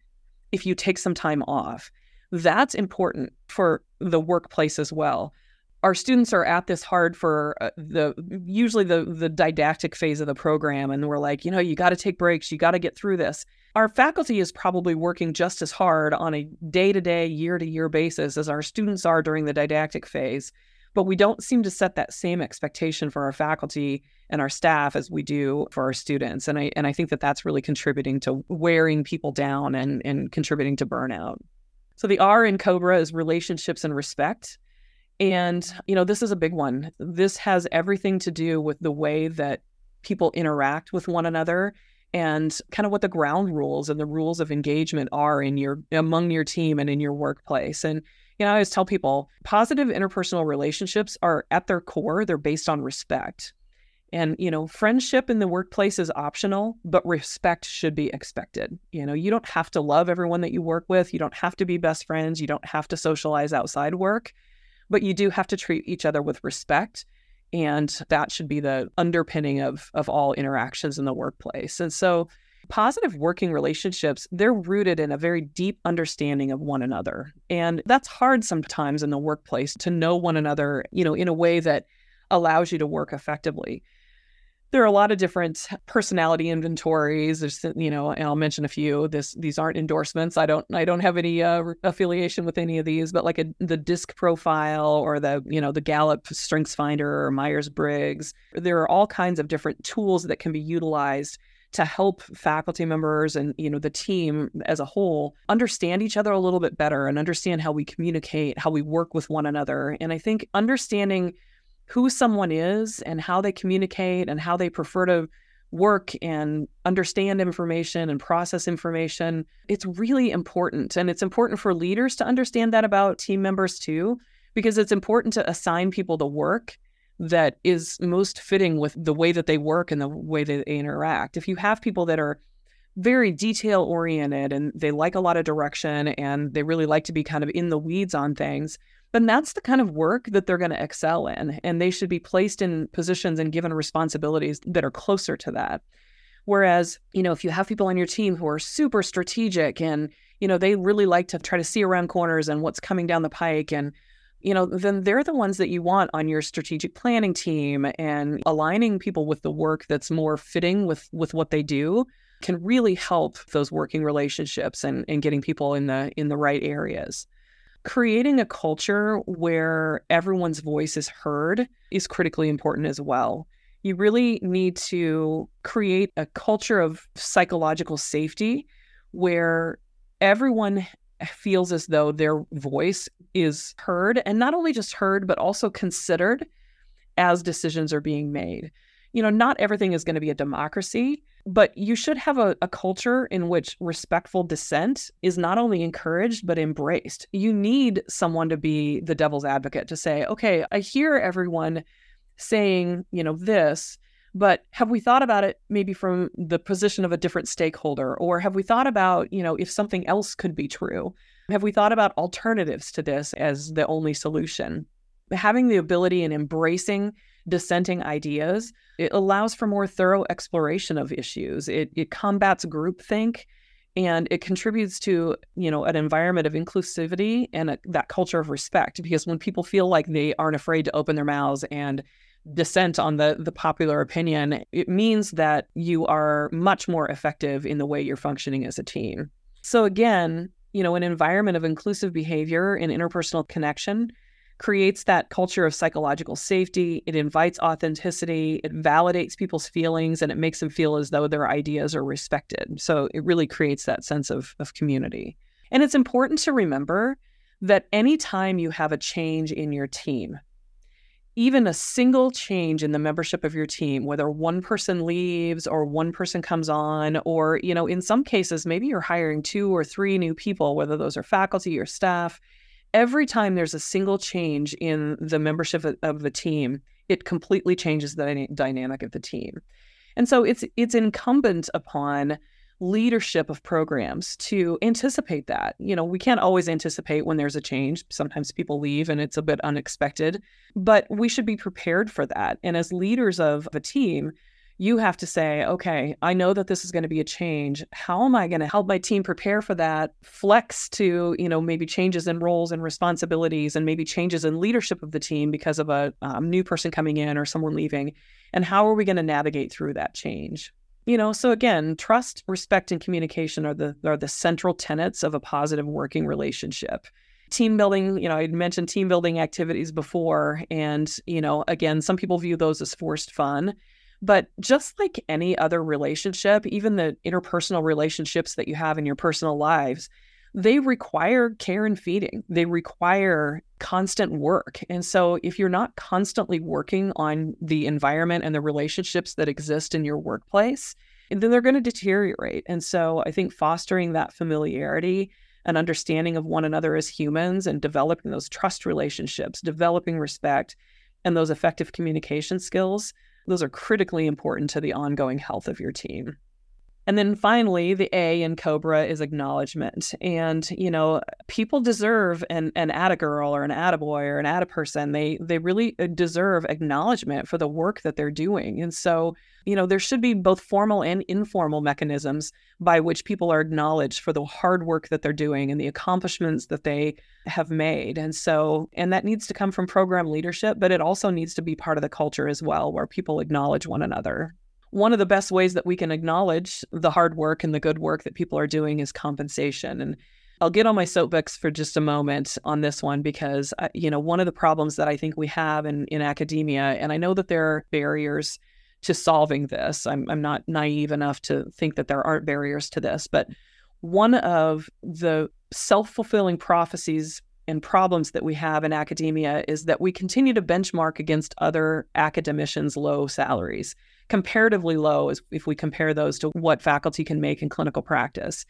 [0.51, 1.91] if you take some time off.
[2.31, 5.33] That's important for the workplace as well.
[5.83, 8.13] Our students are at this hard for uh, the
[8.45, 11.89] usually the the didactic phase of the program and we're like, you know, you got
[11.89, 13.45] to take breaks, you got to get through this.
[13.75, 18.61] Our faculty is probably working just as hard on a day-to-day, year-to-year basis as our
[18.61, 20.51] students are during the didactic phase
[20.93, 24.95] but we don't seem to set that same expectation for our faculty and our staff
[24.95, 28.19] as we do for our students and i and i think that that's really contributing
[28.19, 31.37] to wearing people down and and contributing to burnout.
[31.95, 34.57] So the r in cobra is relationships and respect
[35.19, 36.91] and you know this is a big one.
[36.97, 39.61] This has everything to do with the way that
[40.01, 41.75] people interact with one another
[42.13, 45.79] and kind of what the ground rules and the rules of engagement are in your
[45.91, 48.01] among your team and in your workplace and
[48.41, 52.69] You know, I always tell people positive interpersonal relationships are at their core, they're based
[52.69, 53.53] on respect.
[54.11, 58.79] And, you know, friendship in the workplace is optional, but respect should be expected.
[58.91, 61.13] You know, you don't have to love everyone that you work with.
[61.13, 62.41] You don't have to be best friends.
[62.41, 64.33] You don't have to socialize outside work,
[64.89, 67.05] but you do have to treat each other with respect.
[67.53, 71.79] And that should be the underpinning of, of all interactions in the workplace.
[71.79, 72.27] And so,
[72.69, 77.33] positive working relationships, they're rooted in a very deep understanding of one another.
[77.49, 81.33] And that's hard sometimes in the workplace to know one another, you know, in a
[81.33, 81.85] way that
[82.29, 83.83] allows you to work effectively
[84.71, 87.41] there are a lot of different personality inventories.
[87.41, 89.09] There's, you know, and I'll mention a few.
[89.09, 90.37] This these aren't endorsements.
[90.37, 93.45] I don't I don't have any uh, affiliation with any of these, but like a,
[93.59, 98.33] the DISC profile or the you know the Gallup Strengths Finder or Myers Briggs.
[98.53, 101.37] There are all kinds of different tools that can be utilized
[101.73, 106.31] to help faculty members and you know the team as a whole understand each other
[106.31, 109.97] a little bit better and understand how we communicate, how we work with one another.
[110.01, 111.33] And I think understanding
[111.85, 115.29] who someone is and how they communicate and how they prefer to
[115.71, 119.45] work and understand information and process information.
[119.69, 120.97] It's really important.
[120.97, 124.19] And it's important for leaders to understand that about team members too,
[124.53, 126.77] because it's important to assign people the work
[127.21, 130.77] that is most fitting with the way that they work and the way that they
[130.77, 131.37] interact.
[131.37, 132.39] If you have people that are
[132.97, 137.13] very detail oriented and they like a lot of direction and they really like to
[137.13, 138.79] be kind of in the weeds on things,
[139.11, 141.59] then that's the kind of work that they're going to excel in.
[141.63, 145.83] And they should be placed in positions and given responsibilities that are closer to that.
[146.45, 150.09] Whereas, you know, if you have people on your team who are super strategic and,
[150.39, 153.21] you know, they really like to try to see around corners and what's coming down
[153.21, 153.93] the pike and,
[154.43, 158.41] you know, then they're the ones that you want on your strategic planning team and
[158.45, 162.05] aligning people with the work that's more fitting with with what they do
[162.41, 166.63] can really help those working relationships and, and getting people in the in the right
[166.63, 167.27] areas
[167.83, 173.47] creating a culture where everyone's voice is heard is critically important as well.
[173.83, 178.67] You really need to create a culture of psychological safety
[179.11, 179.79] where
[180.19, 180.85] everyone
[181.29, 186.45] feels as though their voice is heard and not only just heard, but also considered
[187.17, 188.71] as decisions are being made.
[189.13, 192.55] You know, not everything is going to be a democracy, but you should have a,
[192.61, 197.27] a, culture in which respectful dissent is not only encouraged, but embraced.
[197.31, 201.83] You need someone to be the devil's advocate to say, okay, I hear everyone
[202.37, 203.97] saying, you know, this,
[204.33, 208.17] but have we thought about it maybe from the position of a different stakeholder?
[208.17, 211.13] Or have we thought about, you know, if something else could be true?
[211.49, 214.85] Have we thought about alternatives to this as the only solution?
[215.31, 217.13] Having the ability and embracing
[217.47, 221.67] dissenting ideas, it allows for more thorough exploration of issues.
[221.67, 223.45] It, it combats groupthink
[223.97, 228.49] and it contributes to you know an environment of inclusivity and a, that culture of
[228.49, 232.01] respect because when people feel like they aren't afraid to open their mouths and
[232.53, 237.77] dissent on the the popular opinion it means that you are much more effective in
[237.77, 239.29] the way you're functioning as a team
[239.61, 244.11] so again you know an environment of inclusive behavior and interpersonal connection
[244.61, 247.01] creates that culture of psychological safety.
[247.07, 248.61] It invites authenticity.
[248.63, 252.79] It validates people's feelings and it makes them feel as though their ideas are respected.
[252.79, 255.35] So it really creates that sense of, of community.
[255.71, 257.17] And it's important to remember
[257.61, 260.39] that anytime you have a change in your team,
[261.41, 265.85] even a single change in the membership of your team whether one person leaves or
[265.85, 269.83] one person comes on or you know in some cases maybe you're hiring two or
[269.83, 272.39] three new people whether those are faculty or staff
[272.93, 278.15] every time there's a single change in the membership of the team, it completely changes
[278.15, 279.59] the dynamic of the team.
[280.15, 282.37] And so it's it's incumbent upon
[282.81, 285.75] leadership of programs to anticipate that.
[285.79, 288.03] You know, we can't always anticipate when there's a change.
[288.09, 290.41] Sometimes people leave and it's a bit unexpected,
[290.75, 292.57] but we should be prepared for that.
[292.63, 294.31] And as leaders of a team,
[294.79, 297.83] you have to say, okay, I know that this is going to be a change.
[297.91, 300.15] How am I going to help my team prepare for that?
[300.23, 305.03] Flex to, you know, maybe changes in roles and responsibilities and maybe changes in leadership
[305.03, 308.13] of the team because of a um, new person coming in or someone leaving.
[308.53, 310.73] And how are we going to navigate through that change?
[311.11, 315.33] You know, so again, trust, respect, and communication are the are the central tenets of
[315.33, 317.05] a positive working relationship.
[317.49, 322.15] Team building you know i mentioned team building activities before and you know again some
[322.15, 323.73] people view those as forced fun
[324.21, 329.15] but just like any other relationship, even the interpersonal relationships that you have in your
[329.15, 330.09] personal lives,
[330.53, 332.43] they require care and feeding.
[332.49, 334.83] They require constant work.
[334.89, 339.95] And so, if you're not constantly working on the environment and the relationships that exist
[339.95, 340.95] in your workplace,
[341.29, 342.63] then they're going to deteriorate.
[342.67, 345.31] And so, I think fostering that familiarity
[345.65, 350.75] and understanding of one another as humans and developing those trust relationships, developing respect,
[351.23, 353.13] and those effective communication skills,
[353.47, 356.35] those are critically important to the ongoing health of your team.
[357.07, 360.13] And then finally, the A in Cobra is acknowledgement.
[360.21, 364.45] And, you know, people deserve an, an atta girl or an atta boy or an
[364.45, 365.11] atta person.
[365.11, 368.81] They they really uh, deserve acknowledgement for the work that they're doing.
[368.81, 369.35] And so,
[369.65, 374.19] you know, there should be both formal and informal mechanisms by which people are acknowledged
[374.19, 377.15] for the hard work that they're doing and the accomplishments that they
[377.47, 378.19] have made.
[378.19, 381.63] And so, and that needs to come from program leadership, but it also needs to
[381.63, 384.53] be part of the culture as well, where people acknowledge one another
[384.91, 387.99] one of the best ways that we can acknowledge the hard work and the good
[387.99, 390.01] work that people are doing is compensation.
[390.01, 390.17] And
[390.59, 394.11] I'll get on my soapbox for just a moment on this one because, uh, you
[394.11, 397.17] know, one of the problems that I think we have in, in academia, and I
[397.17, 398.59] know that there are barriers
[399.03, 400.05] to solving this.
[400.05, 403.47] I'm, I'm not naive enough to think that there aren't barriers to this, but
[404.01, 410.01] one of the self fulfilling prophecies and problems that we have in academia is that
[410.01, 413.95] we continue to benchmark against other academicians' low salaries
[414.31, 418.65] comparatively low as if we compare those to what faculty can make in clinical practice.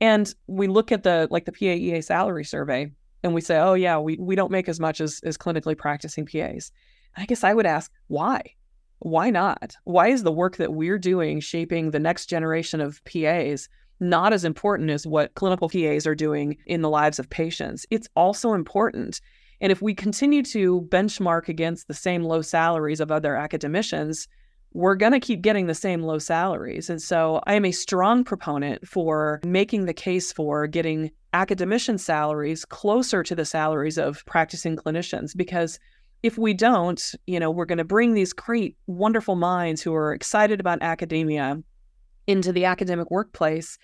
[0.00, 2.90] And we look at the like the PAEA salary survey
[3.22, 6.24] and we say, oh yeah, we, we don't make as much as, as clinically practicing
[6.24, 6.72] PAs.
[7.18, 8.54] I guess I would ask, why?
[9.00, 9.76] Why not?
[9.84, 13.68] Why is the work that we're doing shaping the next generation of PAs
[14.00, 17.84] not as important as what clinical PAs are doing in the lives of patients?
[17.90, 19.20] It's also important.
[19.60, 24.28] And if we continue to benchmark against the same low salaries of other academicians,
[24.74, 26.90] we're going to keep getting the same low salaries.
[26.90, 32.64] And so I am a strong proponent for making the case for getting academician salaries
[32.64, 35.78] closer to the salaries of practicing clinicians because
[36.24, 40.12] if we don't, you know, we're going to bring these great, wonderful minds who are
[40.12, 41.62] excited about academia
[42.26, 43.78] into the academic workplace.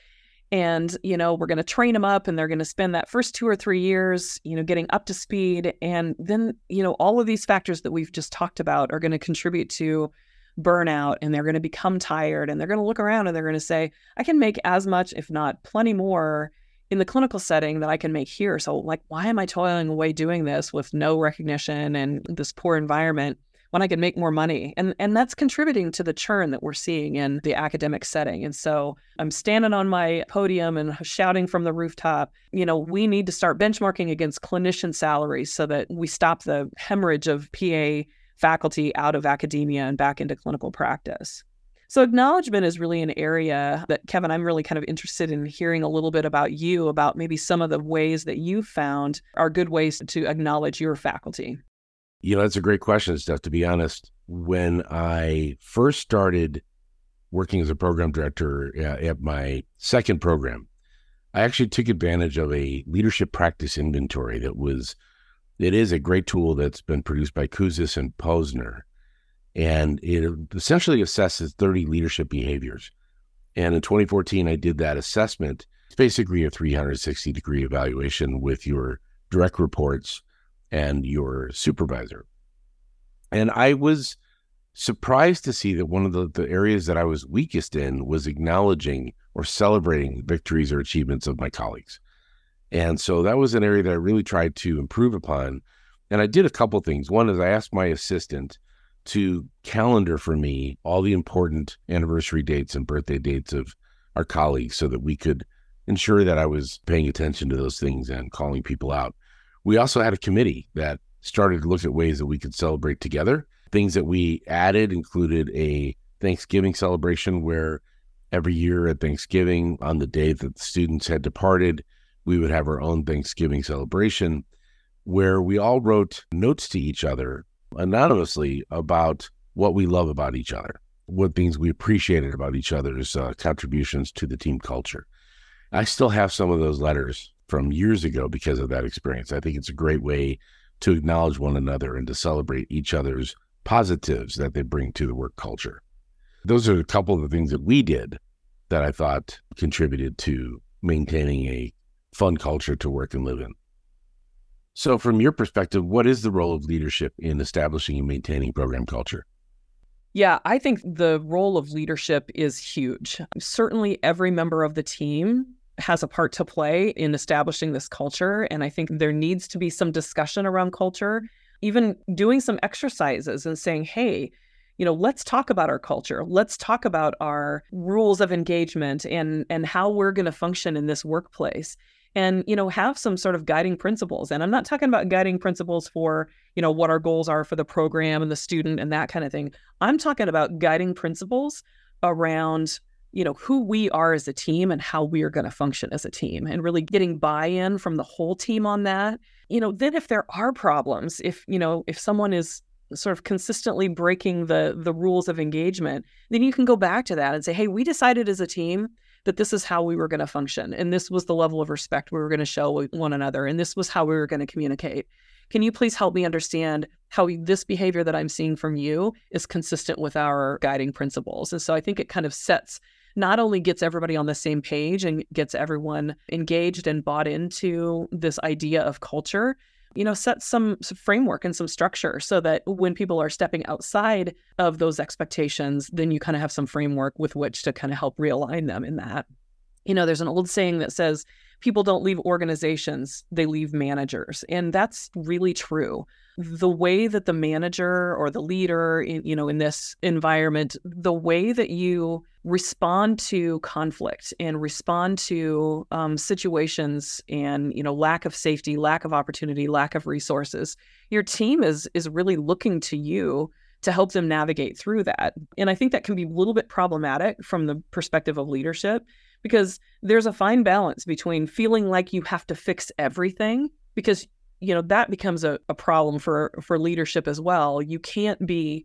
[0.51, 3.09] And, you know, we're going to train them up and they're going to spend that
[3.09, 5.75] first two or three years, you know, getting up to speed.
[5.81, 9.13] And then, you know, all of these factors that we've just talked about are going
[9.13, 10.11] to contribute to
[10.59, 13.43] burnout and they're going to become tired and they're going to look around and they're
[13.43, 16.53] going to say, I can make as much, if not plenty more,
[16.91, 18.59] in the clinical setting that I can make here.
[18.59, 22.77] So, like, why am I toiling away doing this with no recognition and this poor
[22.77, 23.39] environment
[23.71, 24.75] when I can make more money?
[24.77, 28.45] And and that's contributing to the churn that we're seeing in the academic setting.
[28.45, 33.07] And so I'm standing on my podium and shouting from the rooftop, you know, we
[33.07, 38.03] need to start benchmarking against clinician salaries so that we stop the hemorrhage of PA
[38.41, 41.45] faculty out of academia and back into clinical practice.
[41.89, 45.83] So, acknowledgement is really an area that, Kevin, I'm really kind of interested in hearing
[45.83, 49.51] a little bit about you, about maybe some of the ways that you found are
[49.51, 51.59] good ways to acknowledge your faculty.
[52.21, 53.43] You know, that's a great question, Steph.
[53.43, 56.63] To be honest, when I first started
[57.33, 60.69] working as a program director at my second program,
[61.35, 64.95] I actually took advantage of a leadership practice inventory that was
[65.61, 68.81] it is a great tool that's been produced by Kouzes and Posner.
[69.55, 72.91] And it essentially assesses 30 leadership behaviors.
[73.57, 75.67] And in 2014, I did that assessment.
[75.87, 80.23] It's basically a 360 degree evaluation with your direct reports
[80.71, 82.27] and your supervisor.
[83.33, 84.17] And I was
[84.73, 88.27] surprised to see that one of the, the areas that I was weakest in was
[88.27, 92.01] acknowledging or celebrating victories or achievements of my colleagues.
[92.73, 95.63] And so that was an area that I really tried to improve upon.
[96.11, 97.11] And I did a couple things.
[97.11, 98.59] One is I asked my assistant
[99.07, 103.75] to calendar for me all the important anniversary dates and birthday dates of
[104.15, 105.45] our colleagues so that we could
[105.87, 109.15] ensure that I was paying attention to those things and calling people out.
[109.65, 113.01] We also had a committee that started to look at ways that we could celebrate
[113.01, 113.47] together.
[113.73, 117.81] Things that we added included a Thanksgiving celebration where
[118.33, 121.85] every year at Thanksgiving, on the day that the students had departed,
[122.31, 124.45] we would have our own Thanksgiving celebration
[125.03, 127.45] where we all wrote notes to each other
[127.77, 133.17] anonymously about what we love about each other, what things we appreciated about each other's
[133.17, 135.09] uh, contributions to the team culture.
[135.73, 139.33] I still have some of those letters from years ago because of that experience.
[139.33, 140.39] I think it's a great way
[140.83, 145.17] to acknowledge one another and to celebrate each other's positives that they bring to the
[145.17, 145.83] work culture.
[146.45, 148.21] Those are a couple of the things that we did
[148.69, 151.73] that I thought contributed to maintaining a
[152.13, 153.55] fun culture to work and live in.
[154.75, 158.87] So, from your perspective, what is the role of leadership in establishing and maintaining program
[158.87, 159.27] culture?
[160.13, 163.21] Yeah, I think the role of leadership is huge.
[163.39, 165.47] Certainly, every member of the team
[165.79, 168.43] has a part to play in establishing this culture.
[168.51, 171.23] And I think there needs to be some discussion around culture,
[171.63, 174.31] even doing some exercises and saying, hey,
[174.79, 176.25] you know, let's talk about our culture.
[176.25, 180.87] Let's talk about our rules of engagement and and how we're going to function in
[180.87, 181.77] this workplace
[182.15, 185.39] and you know have some sort of guiding principles and i'm not talking about guiding
[185.39, 188.93] principles for you know what our goals are for the program and the student and
[188.93, 189.53] that kind of thing.
[189.81, 191.63] I'm talking about guiding principles
[192.03, 192.81] around
[193.13, 195.91] you know who we are as a team and how we are going to function
[195.93, 199.21] as a team and really getting buy-in from the whole team on that.
[199.49, 203.23] You know then if there are problems if you know if someone is sort of
[203.23, 207.45] consistently breaking the the rules of engagement then you can go back to that and
[207.45, 208.89] say hey we decided as a team
[209.25, 211.71] that this is how we were going to function and this was the level of
[211.71, 214.41] respect we were going to show one another and this was how we were going
[214.41, 215.07] to communicate.
[215.51, 219.47] Can you please help me understand how this behavior that i'm seeing from you is
[219.47, 221.53] consistent with our guiding principles?
[221.53, 222.81] And so i think it kind of sets
[223.17, 228.09] not only gets everybody on the same page and gets everyone engaged and bought into
[228.13, 229.57] this idea of culture
[229.95, 233.65] you know set some, some, framework and some structure so that when people are stepping
[233.67, 237.93] outside of those expectations then you kind of have some framework with which to kind
[237.93, 239.27] of help realign them in that.
[239.85, 241.25] You know there's an old saying that says
[241.61, 246.07] people don't leave organizations they leave managers and that's really true
[246.39, 251.53] the way that the manager or the leader you know in this environment the way
[251.53, 258.35] that you respond to conflict and respond to um, situations and you know lack of
[258.35, 260.77] safety lack of opportunity lack of resources
[261.11, 263.51] your team is is really looking to you
[263.83, 265.35] to help them navigate through that.
[265.59, 269.05] And i think that can be a little bit problematic from the perspective of leadership
[269.43, 274.27] because there's a fine balance between feeling like you have to fix everything because
[274.61, 278.85] you know that becomes a, a problem for for leadership as well you can't be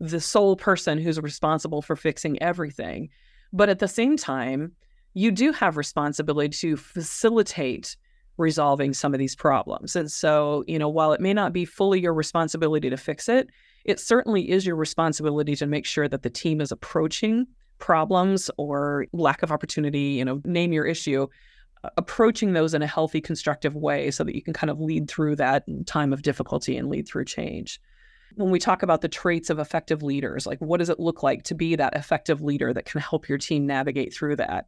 [0.00, 3.08] the sole person who's responsible for fixing everything.
[3.52, 4.72] But at the same time,
[5.14, 7.96] you do have responsibility to facilitate
[8.36, 9.96] resolving some of these problems.
[9.96, 13.48] And so, you know, while it may not be fully your responsibility to fix it,
[13.86, 17.46] it certainly is your responsibility to make sure that the team is approaching
[17.78, 21.26] problems or lack of opportunity, you know, name your issue,
[21.96, 25.36] approaching those in a healthy, constructive way so that you can kind of lead through
[25.36, 27.80] that time of difficulty and lead through change
[28.36, 31.42] when we talk about the traits of effective leaders, like what does it look like
[31.44, 34.66] to be that effective leader that can help your team navigate through that?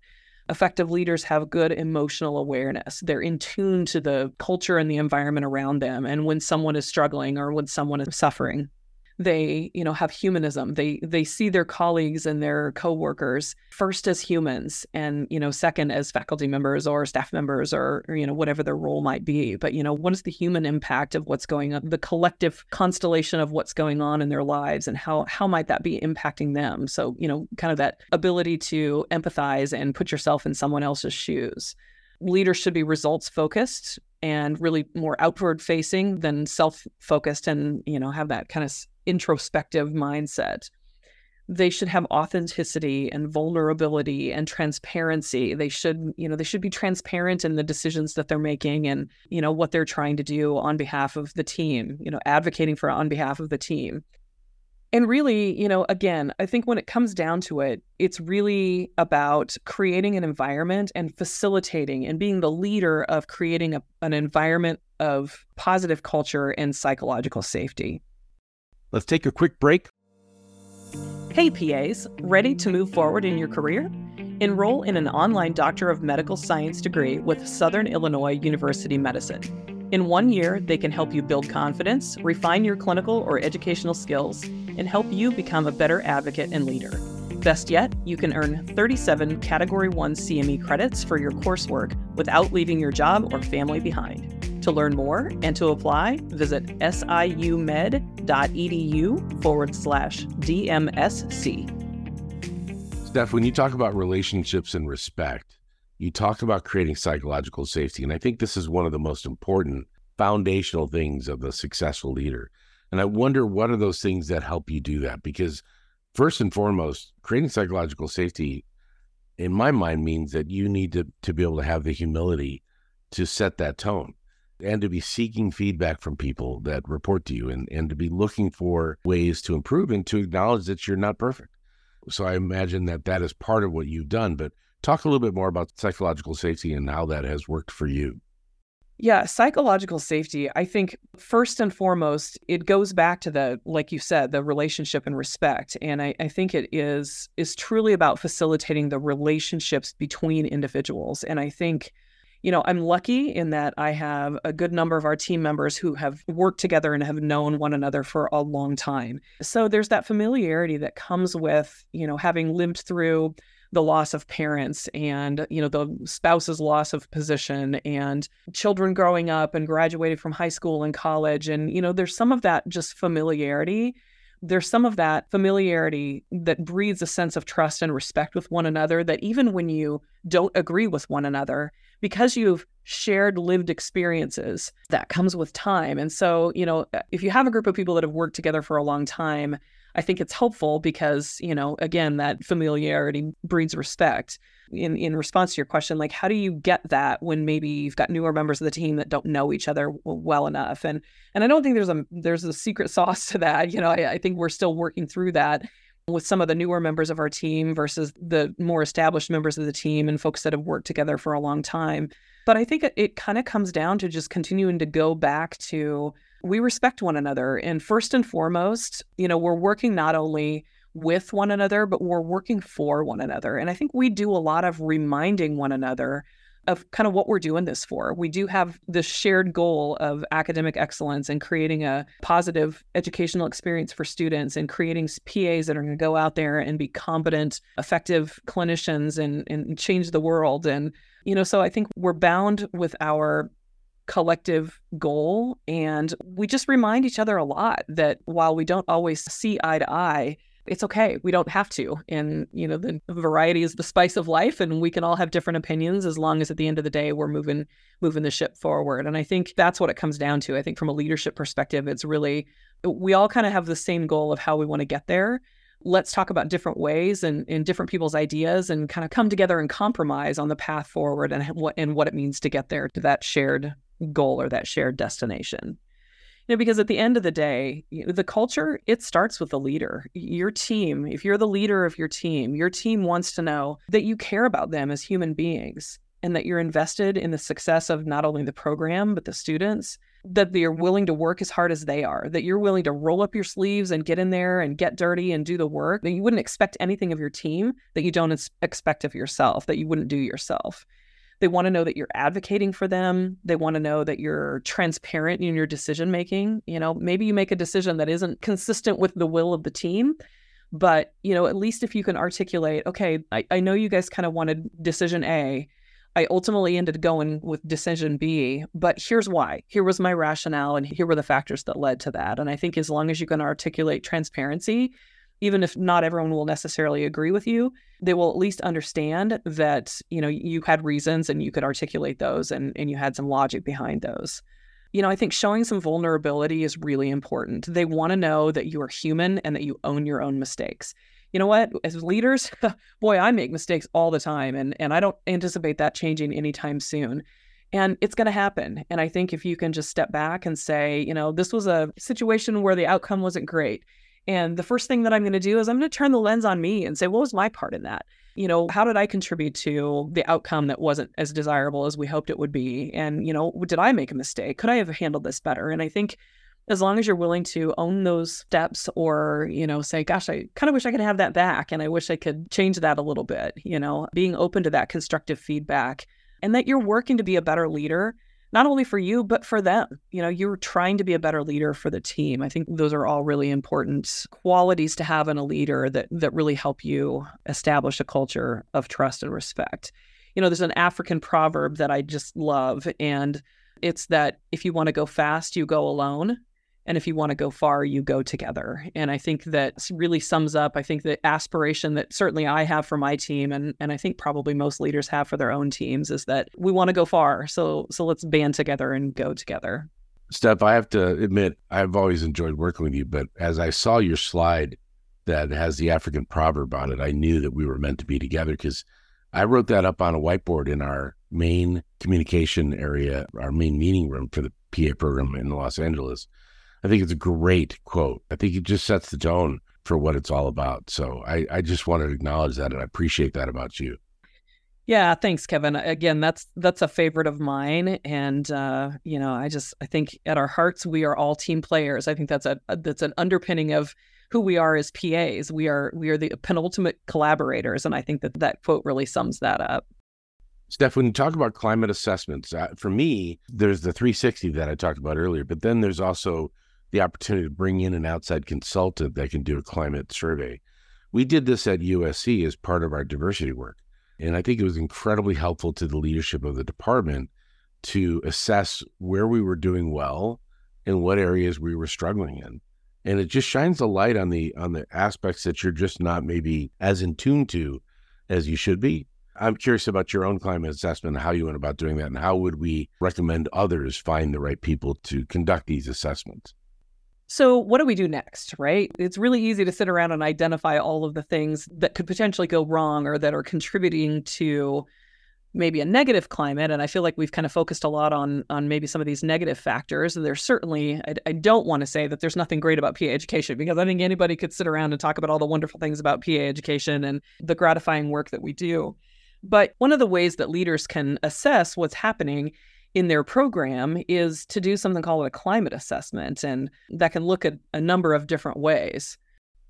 [0.48, 3.02] Effective leaders have good emotional awareness.
[3.04, 6.06] They're in tune to the culture and the environment around them.
[6.06, 8.70] And when someone is struggling or when someone is suffering,
[9.18, 10.74] they you know have humanism.
[10.74, 15.90] They they see their colleagues and their coworkers first as humans and you know second
[15.90, 19.56] as faculty members or staff members or, or, you know whatever their role might be.
[19.56, 23.40] But you know what is the human impact of what's going on the collective constellation
[23.40, 26.86] of what's going on in their lives and how how might that be impacting them?
[26.86, 31.14] So you know kind of that ability to empathize and put yourself in someone else's
[31.14, 31.74] shoes.
[32.20, 37.98] Leaders should be results focused and really more outward facing than self focused and you
[37.98, 38.72] know have that kind of
[39.08, 40.70] introspective mindset.
[41.48, 45.54] They should have authenticity and vulnerability and transparency.
[45.54, 49.10] They should, you know, they should be transparent in the decisions that they're making and,
[49.30, 52.76] you know, what they're trying to do on behalf of the team, you know, advocating
[52.76, 54.04] for on behalf of the team.
[54.92, 58.90] And really, you know, again, I think when it comes down to it, it's really
[58.96, 64.80] about creating an environment and facilitating and being the leader of creating a, an environment
[64.98, 68.02] of positive culture and psychological safety.
[68.90, 69.90] Let's take a quick break.
[71.30, 73.90] Hey, PAs, ready to move forward in your career?
[74.40, 79.42] Enroll in an online Doctor of Medical Science degree with Southern Illinois University Medicine.
[79.92, 84.42] In one year, they can help you build confidence, refine your clinical or educational skills,
[84.44, 86.98] and help you become a better advocate and leader.
[87.42, 92.80] Best yet, you can earn 37 Category 1 CME credits for your coursework without leaving
[92.80, 94.37] your job or family behind.
[94.62, 98.02] To learn more and to apply, visit siumed.edu
[99.42, 101.74] forward slash DMSC.
[103.06, 105.58] Steph, when you talk about relationships and respect,
[105.98, 108.02] you talk about creating psychological safety.
[108.02, 109.86] And I think this is one of the most important
[110.16, 112.50] foundational things of a successful leader.
[112.90, 115.22] And I wonder what are those things that help you do that?
[115.22, 115.62] Because
[116.14, 118.64] first and foremost, creating psychological safety,
[119.36, 122.62] in my mind, means that you need to, to be able to have the humility
[123.12, 124.14] to set that tone
[124.62, 128.08] and to be seeking feedback from people that report to you and, and to be
[128.08, 131.50] looking for ways to improve and to acknowledge that you're not perfect.
[132.08, 134.36] So I imagine that that is part of what you've done.
[134.36, 134.52] But
[134.82, 138.20] talk a little bit more about psychological safety and how that has worked for you.
[139.00, 144.00] Yeah, psychological safety, I think first and foremost, it goes back to the, like you
[144.00, 145.76] said, the relationship and respect.
[145.80, 151.22] And I, I think it is is truly about facilitating the relationships between individuals.
[151.22, 151.92] And I think
[152.42, 155.76] you know, I'm lucky in that I have a good number of our team members
[155.76, 159.20] who have worked together and have known one another for a long time.
[159.42, 163.34] So there's that familiarity that comes with, you know, having lived through
[163.72, 169.28] the loss of parents and you know the spouse's loss of position and children growing
[169.28, 172.66] up and graduating from high school and college and you know there's some of that
[172.68, 173.94] just familiarity
[174.42, 178.66] there's some of that familiarity that breeds a sense of trust and respect with one
[178.66, 184.72] another that even when you don't agree with one another because you've shared lived experiences
[184.90, 187.74] that comes with time and so you know uh, if you have a group of
[187.74, 189.58] people that have worked together for a long time
[189.94, 194.38] I think it's helpful because, you know, again, that familiarity breeds respect.
[194.72, 197.96] In in response to your question, like how do you get that when maybe you've
[197.96, 200.84] got newer members of the team that don't know each other well enough?
[200.84, 201.00] And
[201.34, 203.72] and I don't think there's a there's a secret sauce to that.
[203.72, 205.62] You know, I, I think we're still working through that
[206.08, 209.66] with some of the newer members of our team versus the more established members of
[209.66, 212.08] the team and folks that have worked together for a long time.
[212.46, 215.58] But I think it, it kind of comes down to just continuing to go back
[215.58, 217.56] to we respect one another.
[217.56, 220.64] And first and foremost, you know, we're working not only
[221.00, 223.56] with one another, but we're working for one another.
[223.56, 226.24] And I think we do a lot of reminding one another
[226.68, 228.12] of kind of what we're doing this for.
[228.12, 233.90] We do have this shared goal of academic excellence and creating a positive educational experience
[233.90, 237.62] for students and creating PAs that are going to go out there and be competent,
[237.78, 240.66] effective clinicians and, and change the world.
[240.66, 240.92] And,
[241.24, 243.50] you know, so I think we're bound with our
[244.06, 245.58] collective goal.
[245.66, 249.78] And we just remind each other a lot that while we don't always see eye
[249.78, 250.36] to eye,
[250.68, 251.18] it's okay.
[251.22, 251.98] We don't have to.
[252.08, 255.30] And, you know, the variety is the spice of life and we can all have
[255.30, 257.66] different opinions as long as at the end of the day we're moving
[258.00, 259.06] moving the ship forward.
[259.06, 260.56] And I think that's what it comes down to.
[260.56, 262.46] I think from a leadership perspective, it's really
[262.84, 265.40] we all kind of have the same goal of how we want to get there.
[265.82, 269.60] Let's talk about different ways and, and different people's ideas and kind of come together
[269.60, 272.88] and compromise on the path forward and what and what it means to get there
[272.88, 273.74] to that shared
[274.12, 275.78] goal or that shared destination.
[276.48, 279.60] You know, because at the end of the day, the culture, it starts with the
[279.60, 280.06] leader.
[280.14, 284.04] Your team, if you're the leader of your team, your team wants to know that
[284.04, 288.06] you care about them as human beings and that you're invested in the success of
[288.06, 291.84] not only the program, but the students, that you're willing to work as hard as
[291.84, 294.78] they are, that you're willing to roll up your sleeves and get in there and
[294.78, 298.04] get dirty and do the work, that you wouldn't expect anything of your team that
[298.04, 300.86] you don't expect of yourself, that you wouldn't do yourself.
[301.40, 303.38] They want to know that you're advocating for them.
[303.44, 306.62] They want to know that you're transparent in your decision making.
[306.66, 309.70] You know, maybe you make a decision that isn't consistent with the will of the
[309.70, 310.14] team,
[310.72, 314.08] but you know, at least if you can articulate, okay, I, I know you guys
[314.08, 315.68] kind of wanted decision A.
[316.16, 319.62] I ultimately ended going with decision B, but here's why.
[319.68, 322.40] Here was my rationale, and here were the factors that led to that.
[322.40, 324.92] And I think as long as you can articulate transparency,
[325.40, 330.00] even if not everyone will necessarily agree with you, they will at least understand that,
[330.10, 333.28] you know, you had reasons and you could articulate those and, and you had some
[333.28, 334.42] logic behind those.
[334.92, 337.66] You know, I think showing some vulnerability is really important.
[337.66, 340.94] They want to know that you are human and that you own your own mistakes.
[341.32, 341.70] You know what?
[341.84, 342.50] As leaders,
[343.00, 346.80] boy, I make mistakes all the time and, and I don't anticipate that changing anytime
[346.80, 347.22] soon.
[347.70, 348.82] And it's going to happen.
[348.88, 351.66] And I think if you can just step back and say, you know, this was
[351.66, 353.84] a situation where the outcome wasn't great
[354.28, 356.20] and the first thing that I'm going to do is I'm going to turn the
[356.20, 358.04] lens on me and say, what was my part in that?
[358.34, 362.06] You know, how did I contribute to the outcome that wasn't as desirable as we
[362.06, 362.92] hoped it would be?
[362.92, 364.58] And, you know, did I make a mistake?
[364.58, 365.70] Could I have handled this better?
[365.70, 366.18] And I think
[366.68, 370.44] as long as you're willing to own those steps or, you know, say, gosh, I
[370.54, 372.98] kind of wish I could have that back and I wish I could change that
[372.98, 376.06] a little bit, you know, being open to that constructive feedback
[376.42, 378.14] and that you're working to be a better leader
[378.52, 379.88] not only for you but for them.
[380.10, 382.42] You know you're trying to be a better leader for the team.
[382.42, 386.32] I think those are all really important qualities to have in a leader that that
[386.32, 389.92] really help you establish a culture of trust and respect.
[390.34, 393.42] You know there's an african proverb that i just love and
[393.82, 396.38] it's that if you want to go fast you go alone
[396.88, 398.88] and if you want to go far you go together.
[398.96, 402.86] And i think that really sums up i think the aspiration that certainly i have
[402.86, 406.10] for my team and, and i think probably most leaders have for their own teams
[406.10, 409.88] is that we want to go far so so let's band together and go together.
[410.30, 413.98] Steph i have to admit i've always enjoyed working with you but as i saw
[413.98, 414.76] your slide
[415.26, 418.18] that has the african proverb on it i knew that we were meant to be
[418.18, 418.84] together because
[419.32, 424.08] i wrote that up on a whiteboard in our main communication area our main meeting
[424.08, 426.26] room for the pa program in los angeles
[426.84, 428.22] I think it's a great quote.
[428.30, 430.90] I think it just sets the tone for what it's all about.
[430.90, 433.96] So I, I just want to acknowledge that and I appreciate that about you.
[434.88, 435.76] Yeah, thanks, Kevin.
[435.76, 440.18] Again, that's that's a favorite of mine, and uh, you know, I just I think
[440.24, 442.08] at our hearts we are all team players.
[442.08, 443.94] I think that's a, that's an underpinning of
[444.30, 445.52] who we are as PAs.
[445.52, 449.40] We are we are the penultimate collaborators, and I think that that quote really sums
[449.40, 449.84] that up.
[450.70, 454.74] Steph, when you talk about climate assessments, uh, for me, there's the 360 that I
[454.74, 456.50] talked about earlier, but then there's also
[456.90, 460.60] the opportunity to bring in an outside consultant that can do a climate survey.
[461.12, 463.78] We did this at USC as part of our diversity work.
[464.20, 467.30] And I think it was incredibly helpful to the leadership of the department
[467.82, 470.40] to assess where we were doing well
[470.86, 472.60] and what areas we were struggling in.
[473.04, 476.24] And it just shines a light on the on the aspects that you're just not
[476.24, 477.80] maybe as in tune to
[478.28, 479.06] as you should be.
[479.40, 482.36] I'm curious about your own climate assessment how you went about doing that and how
[482.36, 486.54] would we recommend others find the right people to conduct these assessments?
[487.30, 488.90] So, what do we do next, right?
[488.98, 492.46] It's really easy to sit around and identify all of the things that could potentially
[492.46, 494.86] go wrong or that are contributing to
[495.52, 496.70] maybe a negative climate.
[496.70, 499.06] And I feel like we've kind of focused a lot on on maybe some of
[499.06, 500.16] these negative factors.
[500.16, 503.04] And there's certainly, I, I don't want to say that there's nothing great about PA
[503.04, 506.00] education because I think anybody could sit around and talk about all the wonderful things
[506.00, 508.96] about PA education and the gratifying work that we do.
[509.42, 512.52] But one of the ways that leaders can assess what's happening
[512.98, 517.44] in their program is to do something called a climate assessment, and that can look
[517.44, 519.16] at a number of different ways.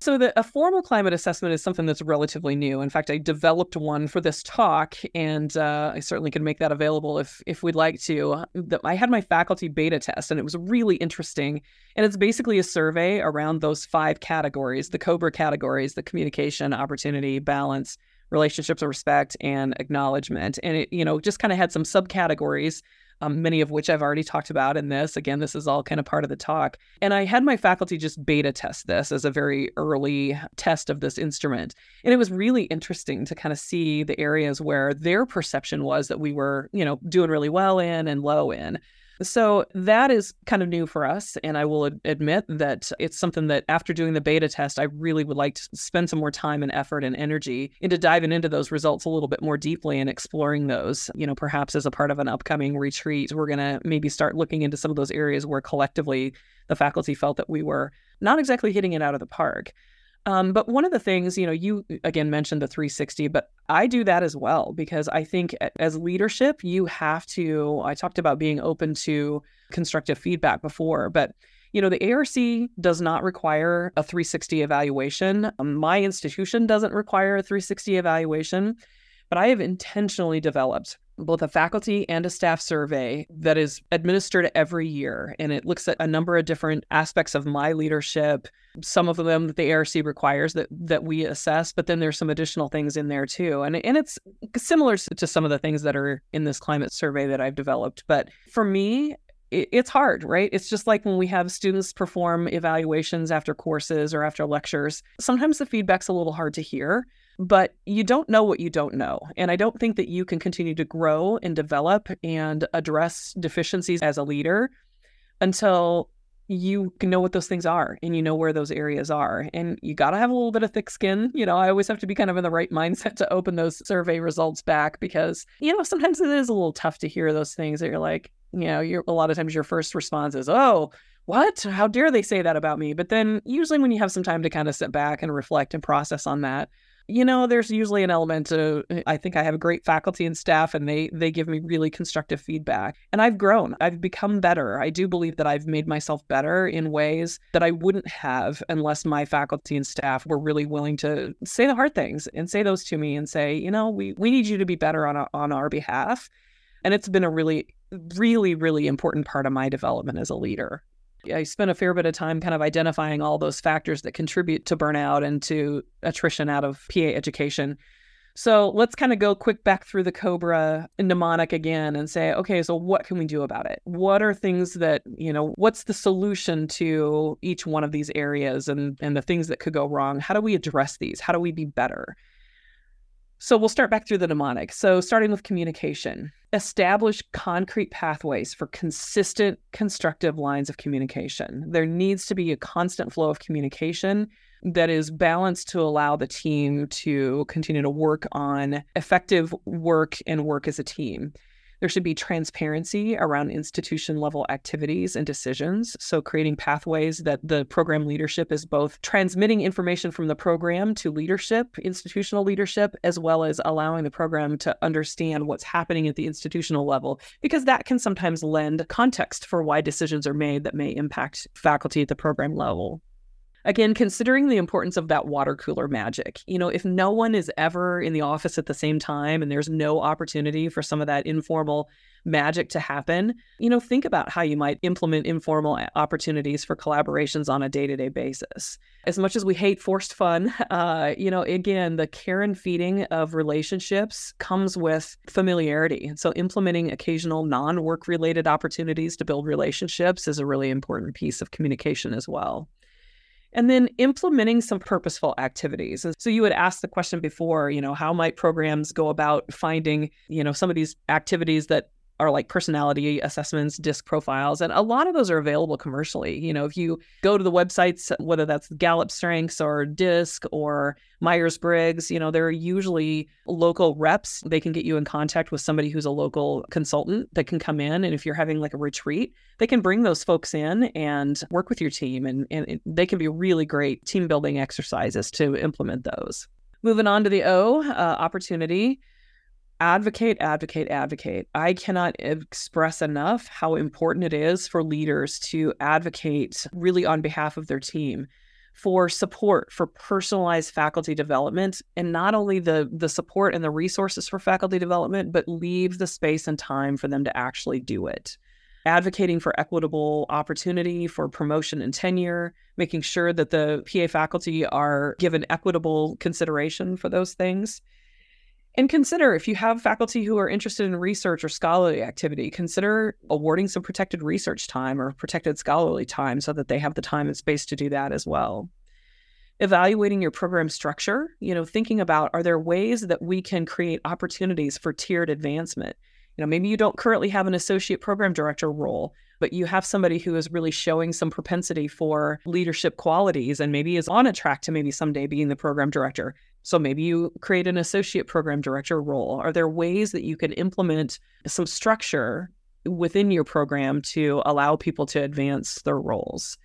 [0.01, 2.81] So, the, a formal climate assessment is something that's relatively new.
[2.81, 6.71] In fact, I developed one for this talk, and uh, I certainly can make that
[6.71, 8.45] available if if we'd like to.
[8.83, 11.61] I had my faculty beta test, and it was really interesting.
[11.95, 17.37] And it's basically a survey around those five categories: the COBRA categories, the communication, opportunity,
[17.37, 17.95] balance,
[18.31, 20.57] relationships of respect, and acknowledgement.
[20.63, 22.81] And it, you know, just kind of had some subcategories
[23.21, 25.17] um, many of which I've already talked about in this.
[25.17, 26.77] Again, this is all kind of part of the talk.
[27.01, 30.99] And I had my faculty just beta test this as a very early test of
[30.99, 31.75] this instrument.
[32.03, 36.07] And it was really interesting to kind of see the areas where their perception was
[36.07, 38.79] that we were, you know, doing really well in and low in.
[39.21, 41.37] So that is kind of new for us.
[41.43, 45.25] And I will admit that it's something that after doing the beta test, I really
[45.25, 48.71] would like to spend some more time and effort and energy into diving into those
[48.71, 51.11] results a little bit more deeply and exploring those.
[51.15, 54.35] You know, perhaps as a part of an upcoming retreat, we're going to maybe start
[54.35, 56.33] looking into some of those areas where collectively
[56.67, 57.91] the faculty felt that we were
[58.21, 59.73] not exactly hitting it out of the park.
[60.29, 63.87] Um, but one of the things, you know, you again mentioned the 360, but I
[63.87, 67.81] do that as well because I think as leadership, you have to.
[67.83, 71.31] I talked about being open to constructive feedback before, but
[71.73, 75.51] you know, the ARC does not require a 360 evaluation.
[75.57, 78.75] Um, my institution doesn't require a 360 evaluation,
[79.29, 84.51] but I have intentionally developed both a faculty and a staff survey that is administered
[84.55, 85.35] every year.
[85.39, 88.47] And it looks at a number of different aspects of my leadership,
[88.81, 92.29] some of them that the ARC requires that that we assess, but then there's some
[92.29, 93.63] additional things in there too.
[93.63, 94.19] And, and it's
[94.57, 98.03] similar to some of the things that are in this climate survey that I've developed.
[98.07, 99.15] But for me,
[99.51, 100.49] it's hard, right?
[100.53, 105.01] It's just like when we have students perform evaluations after courses or after lectures.
[105.19, 107.07] Sometimes the feedback's a little hard to hear
[107.39, 109.17] but you don't know what you don't know.
[109.37, 114.01] And I don't think that you can continue to grow and develop and address deficiencies
[114.01, 114.69] as a leader
[115.39, 116.09] until
[116.49, 119.47] you know what those things are and you know where those areas are.
[119.53, 121.31] And you got to have a little bit of thick skin.
[121.33, 123.55] You know, I always have to be kind of in the right mindset to open
[123.55, 127.31] those survey results back because, you know, sometimes it is a little tough to hear
[127.31, 130.35] those things that you're like, you know, you're a lot of times your first response
[130.35, 130.91] is, oh,
[131.25, 131.61] what?
[131.61, 132.93] How dare they say that about me?
[132.93, 135.73] But then usually when you have some time to kind of sit back and reflect
[135.73, 136.69] and process on that,
[137.09, 140.25] you know there's usually an element of eh, i think i have a great faculty
[140.25, 142.95] and staff and they they give me really constructive feedback.
[143.11, 143.75] And i've grown.
[143.81, 144.79] I've become better.
[144.79, 149.05] I do believe that i've made myself better in ways that i wouldn't have unless
[149.05, 152.83] my faculty and staff were really willing to say the hard things and say those
[152.85, 155.51] to me and say you know we we need you to be better on on
[155.51, 156.29] our behalf.
[156.83, 157.67] And it's been a really
[158.15, 160.83] really really important part of my development as a leader
[161.33, 164.65] I spent a fair bit of time kind of identifying all those factors that contribute
[164.67, 167.77] to burnout and to attrition out of PA education.
[168.35, 172.63] So let's kind of go quick back through the Cobra mnemonic again and say, okay,
[172.63, 173.81] so what can we do about it?
[173.83, 178.69] What are things that, you know, what's the solution to each one of these areas
[178.69, 180.19] and, and the things that could go wrong?
[180.19, 181.19] How do we address these?
[181.19, 182.15] How do we be better?
[183.41, 184.73] So we'll start back through the mnemonic.
[184.73, 191.63] So starting with communication, establish concrete pathways for consistent, constructive lines of communication.
[191.65, 194.27] There needs to be a constant flow of communication
[194.63, 200.43] that is balanced to allow the team to continue to work on effective work and
[200.43, 201.31] work as a team.
[201.79, 205.95] There should be transparency around institution level activities and decisions.
[205.99, 211.11] So, creating pathways that the program leadership is both transmitting information from the program to
[211.11, 216.27] leadership, institutional leadership, as well as allowing the program to understand what's happening at the
[216.27, 220.89] institutional level, because that can sometimes lend context for why decisions are made that may
[220.95, 223.01] impact faculty at the program level.
[223.69, 226.39] Again, considering the importance of that water cooler magic.
[226.47, 229.51] You know, if no one is ever in the office at the same time and
[229.51, 231.87] there's no opportunity for some of that informal
[232.25, 237.47] magic to happen, you know, think about how you might implement informal opportunities for collaborations
[237.47, 238.79] on a day to day basis.
[239.05, 243.03] As much as we hate forced fun, uh, you know, again, the care and feeding
[243.03, 246.11] of relationships comes with familiarity.
[246.15, 251.39] So implementing occasional non work related opportunities to build relationships is a really important piece
[251.39, 252.67] of communication as well
[253.53, 256.05] and then implementing some purposeful activities.
[256.17, 260.11] So you had asked the question before, you know, how might programs go about finding,
[260.27, 261.89] you know, some of these activities that
[262.19, 266.37] are like personality assessments, disc profiles, and a lot of those are available commercially.
[266.37, 270.97] You know, if you go to the websites, whether that's Gallup Strengths or DISC or
[271.21, 274.43] Myers Briggs, you know, there are usually local reps.
[274.45, 277.79] They can get you in contact with somebody who's a local consultant that can come
[277.79, 278.03] in.
[278.03, 281.69] And if you're having like a retreat, they can bring those folks in and work
[281.69, 282.25] with your team.
[282.25, 286.47] And, and they can be really great team building exercises to implement those.
[286.81, 288.99] Moving on to the O, uh, opportunity
[289.79, 291.47] advocate, advocate, advocate.
[291.55, 297.57] I cannot express enough how important it is for leaders to advocate really on behalf
[297.57, 298.27] of their team
[298.73, 304.29] for support for personalized faculty development and not only the the support and the resources
[304.29, 308.37] for faculty development but leave the space and time for them to actually do it
[308.85, 315.15] advocating for equitable opportunity for promotion and tenure making sure that the PA faculty are
[315.19, 317.81] given equitable consideration for those things
[318.79, 323.17] and consider if you have faculty who are interested in research or scholarly activity, consider
[323.29, 327.27] awarding some protected research time or protected scholarly time so that they have the time
[327.27, 328.69] and space to do that as well.
[329.59, 333.99] Evaluating your program structure, you know, thinking about are there ways that we can create
[334.05, 335.97] opportunities for tiered advancement?
[336.37, 339.85] You know, maybe you don't currently have an associate program director role, but you have
[339.85, 344.31] somebody who is really showing some propensity for leadership qualities and maybe is on a
[344.31, 346.33] track to maybe someday being the program director.
[346.63, 349.39] So maybe you create an associate program director role.
[349.41, 352.51] Are there ways that you can implement some structure
[352.85, 356.57] within your program to allow people to advance their roles?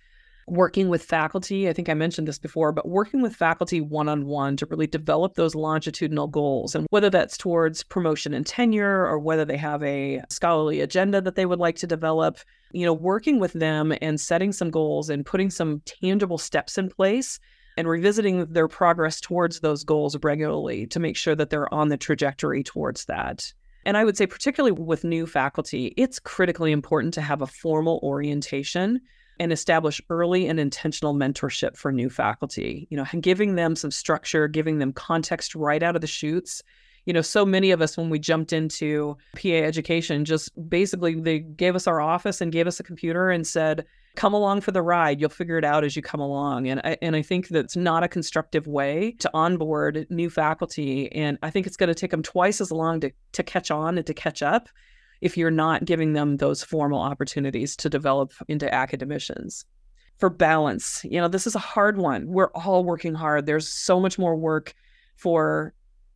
[0.47, 4.27] Working with faculty, I think I mentioned this before, but working with faculty one on
[4.27, 6.75] one to really develop those longitudinal goals.
[6.75, 11.33] And whether that's towards promotion and tenure or whether they have a scholarly agenda that
[11.33, 12.37] they would like to develop,
[12.73, 16.89] you know, working with them and setting some goals and putting some tangible steps in
[16.89, 17.39] place
[17.77, 21.97] and revisiting their progress towards those goals regularly to make sure that they're on the
[21.97, 23.53] trajectory towards that.
[23.85, 27.99] And I would say, particularly with new faculty, it's critically important to have a formal
[28.01, 28.99] orientation
[29.39, 32.87] and establish early and intentional mentorship for new faculty.
[32.89, 36.63] You know, giving them some structure, giving them context right out of the chutes.
[37.05, 41.39] You know, so many of us, when we jumped into PA education, just basically they
[41.39, 44.81] gave us our office and gave us a computer and said, come along for the
[44.81, 45.19] ride.
[45.19, 46.67] You'll figure it out as you come along.
[46.67, 51.11] And I, and I think that's not a constructive way to onboard new faculty.
[51.11, 53.97] And I think it's going to take them twice as long to, to catch on
[53.97, 54.69] and to catch up
[55.21, 59.65] if you're not giving them those formal opportunities to develop into academicians.
[60.17, 62.27] For balance, you know, this is a hard one.
[62.27, 63.45] We're all working hard.
[63.45, 64.73] There's so much more work
[65.17, 65.73] for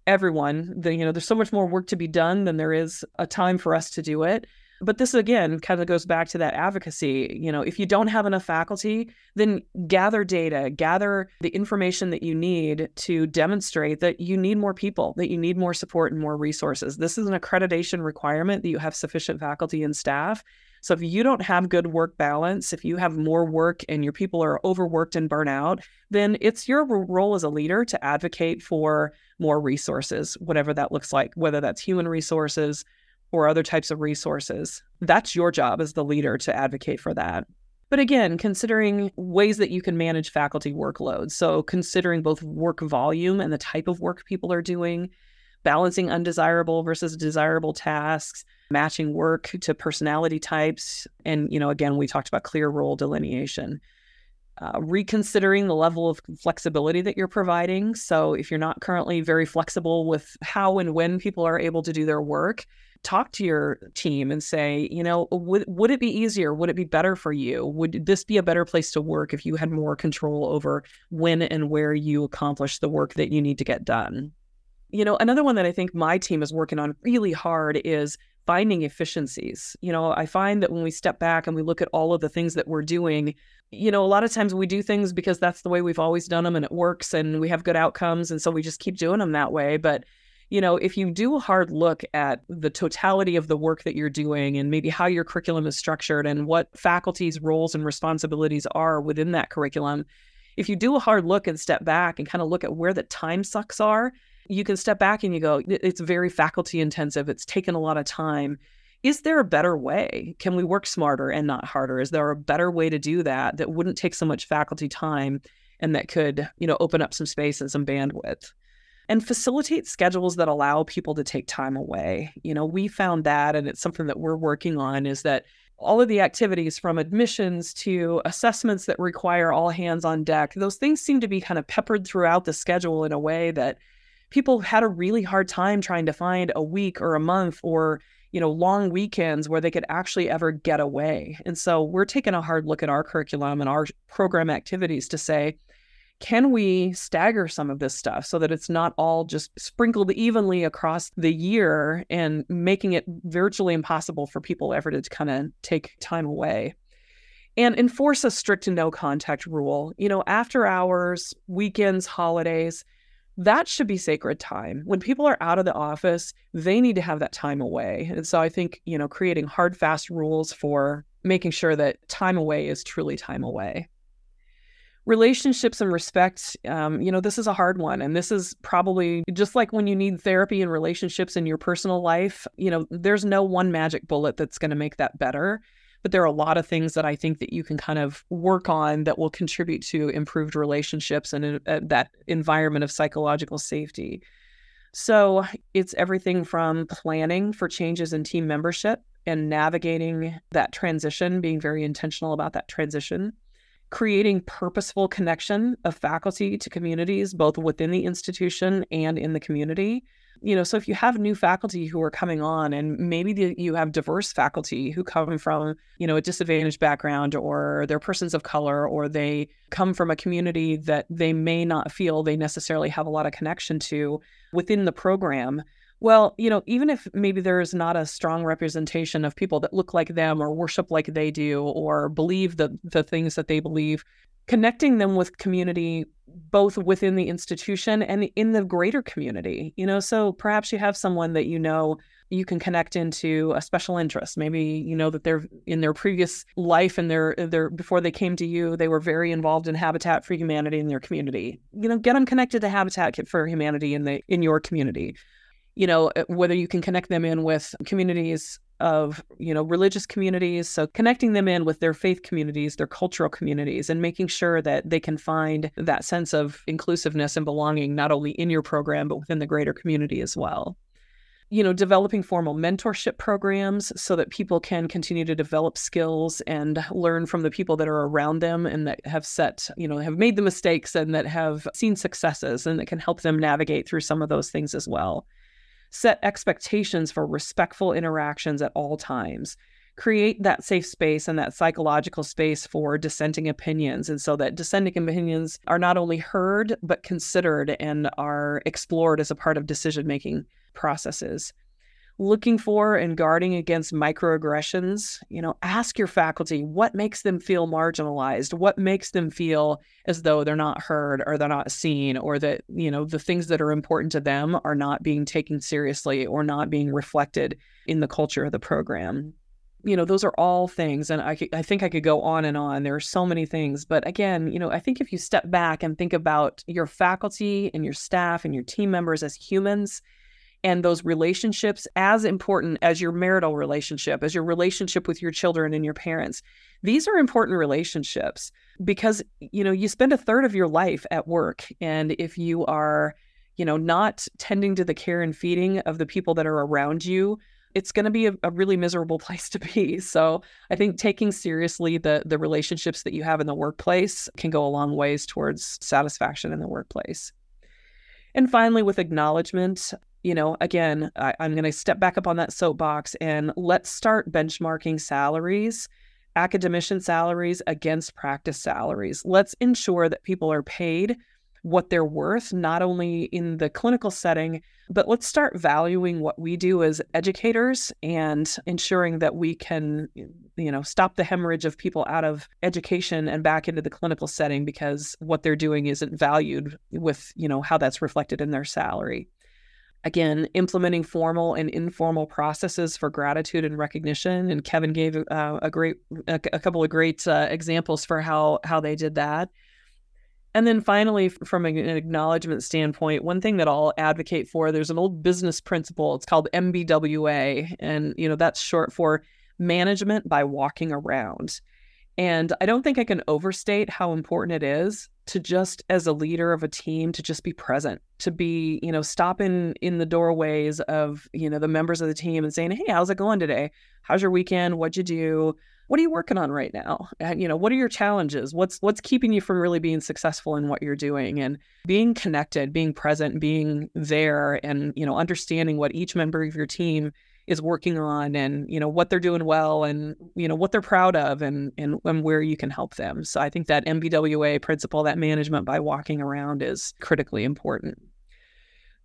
[0.08, 0.74] everyone.
[0.78, 3.28] The, you know, there's so much more work to be done than there is a
[3.28, 4.46] time for us to do it.
[4.82, 7.38] But this again kind of goes back to that advocacy.
[7.40, 12.24] You know, if you don't have enough faculty, then gather data, gather the information that
[12.24, 16.22] you need to demonstrate that you need more people, that you need more support and
[16.22, 16.98] more resources.
[16.98, 20.44] This is an accreditation requirement that you have sufficient faculty and staff.
[20.82, 24.14] So if you don't have good work balance, if you have more work and your
[24.14, 29.12] people are overworked and burnout, then it's your role as a leader to advocate for
[29.40, 32.86] more resources, whatever that looks like, whether that's human resources,
[33.32, 34.84] or other types of resources.
[35.02, 37.48] That's your job as the leader to advocate for that.
[37.90, 41.32] But again, considering ways that you can manage faculty workloads.
[41.32, 45.10] So, considering both work volume and the type of work people are doing,
[45.64, 51.08] balancing undesirable versus desirable tasks, matching work to personality types.
[51.26, 53.82] And, you know, again, we talked about clear role delineation.
[54.62, 57.96] Uh, reconsidering the level of flexibility that you're providing.
[57.96, 61.94] So, if you're not currently very flexible with how and when people are able to
[61.94, 62.68] do their work,
[63.04, 66.54] talk to your team and say, you know, would would it be easier?
[66.54, 67.66] Would it be better for you?
[67.66, 71.42] Would this be a better place to work if you had more control over when
[71.42, 74.32] and where you accomplish the work that you need to get done?
[74.92, 78.18] You know, another one that I think my team is working on really hard is
[78.46, 79.76] finding efficiencies.
[79.82, 82.22] You know, I find that when we step back and we look at all of
[82.22, 83.36] the things that we're doing,
[83.72, 86.28] you know, a lot of times we do things because that's the way we've always
[86.28, 88.32] done them and it works and we have good outcomes.
[88.32, 89.78] And so we just keep doing them that way.
[89.78, 90.06] But
[90.50, 93.96] you know, if you do a hard look at the totality of the work that
[93.96, 98.66] you're doing and maybe how your curriculum is structured and what faculty's roles and responsibilities
[98.72, 100.06] are within that curriculum,
[100.58, 102.94] if you do a hard look and step back and kind of look at where
[102.94, 104.12] the time sucks are,
[104.48, 107.30] you can step back and you go, it's very faculty intensive.
[107.30, 108.58] It's taken a lot of time.
[109.04, 110.36] Is there a better way?
[110.40, 112.00] Can we work smarter and not harder?
[112.00, 115.42] Is there a better way to do that that wouldn't take so much faculty time
[115.80, 118.52] and that could, you know, open up some space and some bandwidth?
[119.10, 122.32] And facilitate schedules that allow people to take time away.
[122.44, 125.46] You know, we found that, and it's something that we're working on, is that
[125.80, 130.76] all of the activities from admissions to assessments that require all hands on deck, those
[130.76, 133.80] things seem to be kind of peppered throughout the schedule in a way that
[134.30, 138.02] people had a really hard time trying to find a week or a month or
[138.32, 142.36] you know long weekends where they could actually ever get away and so we're taking
[142.36, 145.58] a hard look at our curriculum and our program activities to say
[146.20, 150.64] can we stagger some of this stuff so that it's not all just sprinkled evenly
[150.64, 155.96] across the year and making it virtually impossible for people ever to kind of take
[156.02, 156.76] time away?
[157.58, 159.94] And enforce a strict no contact rule.
[159.98, 162.86] You know, after hours, weekends, holidays,
[163.38, 164.84] that should be sacred time.
[164.86, 168.12] When people are out of the office, they need to have that time away.
[168.14, 172.38] And so I think, you know, creating hard, fast rules for making sure that time
[172.38, 173.90] away is truly time away
[175.10, 179.24] relationships and respect um, you know this is a hard one and this is probably
[179.34, 183.26] just like when you need therapy and relationships in your personal life you know there's
[183.26, 185.62] no one magic bullet that's going to make that better
[186.04, 188.24] but there are a lot of things that i think that you can kind of
[188.30, 194.22] work on that will contribute to improved relationships and uh, that environment of psychological safety.
[194.94, 195.44] So
[195.74, 201.84] it's everything from planning for changes in team membership and navigating that transition being very
[201.84, 203.34] intentional about that transition
[203.90, 210.04] creating purposeful connection of faculty to communities, both within the institution and in the community.
[210.42, 213.56] You know, so if you have new faculty who are coming on, and maybe the,
[213.58, 218.34] you have diverse faculty who come from, you know, a disadvantaged background, or they're persons
[218.34, 222.88] of color, or they come from a community that they may not feel they necessarily
[222.88, 224.22] have a lot of connection to
[224.54, 225.62] within the program,
[226.00, 229.94] well, you know, even if maybe there's not a strong representation of people that look
[229.94, 234.04] like them or worship like they do or believe the the things that they believe,
[234.48, 236.06] connecting them with community
[236.52, 239.74] both within the institution and in the greater community.
[239.76, 241.98] You know, so perhaps you have someone that you know
[242.30, 244.38] you can connect into a special interest.
[244.38, 248.12] Maybe you know that they're in their previous life and their uh, their before they
[248.12, 251.60] came to you, they were very involved in Habitat for Humanity in their community.
[251.74, 255.16] You know, get them connected to Habitat for Humanity in the in your community
[255.80, 260.06] you know, uh, whether you can connect them in with communities of, you know, religious
[260.06, 260.68] communities.
[260.68, 264.90] So connecting them in with their faith communities, their cultural communities, and making sure that
[264.90, 269.20] they can find that sense of inclusiveness and belonging, not only in your program, but
[269.20, 270.76] within the greater community as well
[271.52, 276.86] you know, developing formal mentorship programs so that people can continue to develop skills and
[276.92, 280.16] learn from the people that are around them and that have set, you know, have
[280.16, 284.02] made the mistakes and that have seen successes and that can help them navigate through
[284.02, 285.26] some of those things as well
[285.90, 289.58] set expectations for respectful interactions at all times.
[289.98, 294.98] Create that safe space and that psychological space for dissenting opinions and so that dissenting
[294.98, 300.08] opinions are not only heard but considered and are explored as a part of decision
[300.08, 301.52] making processes
[302.20, 307.66] looking for and guarding against microaggressions, you know, ask your faculty what makes them feel
[307.66, 312.38] marginalized, what makes them feel as though they're not heard or they're not seen or
[312.38, 316.26] that, you know, the things that are important to them are not being taken seriously
[316.26, 317.58] or not being reflected
[317.88, 319.34] in the culture of the program.
[319.86, 321.10] You know, those are all things.
[321.10, 322.84] And I, I think I could go on and on.
[322.84, 323.86] There are so many things.
[323.86, 327.72] But again, you know, I think if you step back and think about your faculty
[327.74, 330.02] and your staff and your team members as humans,
[330.64, 335.74] and those relationships as important as your marital relationship, as your relationship with your children
[335.74, 336.42] and your parents.
[336.84, 338.52] These are important relationships
[338.84, 342.66] because you know you spend a third of your life at work and if you
[342.66, 343.16] are
[343.58, 347.04] you know not tending to the care and feeding of the people that are around
[347.04, 347.38] you
[347.76, 350.42] it's going to be a, a, really miserable place to be so
[350.72, 354.66] i think taking seriously the the relationships that you have in the workplace can go
[354.66, 357.34] a long ways towards satisfaction in the workplace
[358.36, 359.94] and finally, with acknowledgement,
[360.24, 363.90] you know, again, I, am going to step back up on that soapbox and let's
[363.90, 365.88] start benchmarking salaries,
[366.36, 369.22] academician salaries against practice salaries.
[369.26, 371.18] Let's ensure that people are paid
[371.64, 376.56] what they're worth, not only in the clinical setting, but let's start valuing what we
[376.56, 382.06] do as educators and ensuring that we can, you know, stop the hemorrhage of people
[382.10, 386.78] out of education and back into the clinical setting because what they're doing isn't valued
[386.92, 389.28] with, you know, how that's reflected in their salary
[390.04, 395.70] again implementing formal and informal processes for gratitude and recognition and kevin gave uh, a
[395.70, 395.98] great
[396.28, 399.50] a, a, couple of great uh, examples for how how they did that
[400.56, 404.98] And then finally, from an acknowledgement standpoint, one thing that I'll advocate for, there's an
[404.98, 406.16] old business principle.
[406.16, 407.76] It's called MBWA.
[407.80, 409.22] And, you know, that's short for
[409.60, 411.62] management by walking around.
[412.18, 416.12] And I don't think I can overstate how important it is to just as a
[416.12, 420.06] leader of a team to just be present, to be, you know, stopping in the
[420.06, 423.40] doorways of, you know, the members of the team and saying, "Hey, how's it going
[423.40, 423.72] today?
[424.02, 424.78] How's your weekend?
[424.80, 425.56] What'd you do?
[425.88, 427.10] What are you working on right now?
[427.20, 428.54] And, you know, what are your challenges?
[428.54, 432.74] What's what's keeping you from really being successful in what you're doing?" And being connected,
[432.74, 437.12] being present, being there and, you know, understanding what each member of your team
[437.50, 440.82] is working on and you know what they're doing well and you know what they're
[440.82, 444.62] proud of and and, and where you can help them so i think that mbwa
[444.62, 447.98] principle that management by walking around is critically important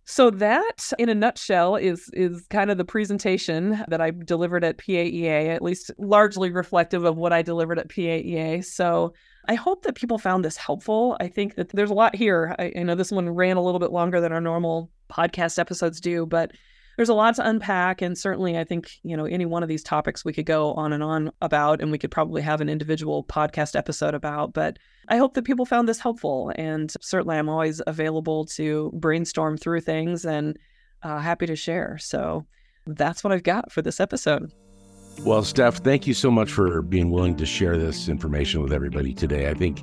[0.07, 4.77] so that in a nutshell is is kind of the presentation that I delivered at
[4.77, 8.63] PAEA, at least largely reflective of what I delivered at PAEA.
[8.63, 9.13] So
[9.47, 11.17] I hope that people found this helpful.
[11.19, 12.55] I think that there's a lot here.
[12.59, 15.99] I, I know this one ran a little bit longer than our normal podcast episodes
[15.99, 16.51] do, but
[16.97, 18.01] there's a lot to unpack.
[18.01, 20.93] And certainly, I think, you know, any one of these topics we could go on
[20.93, 24.53] and on about, and we could probably have an individual podcast episode about.
[24.53, 24.77] But
[25.07, 26.51] I hope that people found this helpful.
[26.55, 30.57] And certainly, I'm always available to brainstorm through things and
[31.03, 31.97] uh, happy to share.
[31.99, 32.45] So
[32.87, 34.51] that's what I've got for this episode.
[35.21, 39.13] Well, Steph, thank you so much for being willing to share this information with everybody
[39.13, 39.49] today.
[39.49, 39.81] I think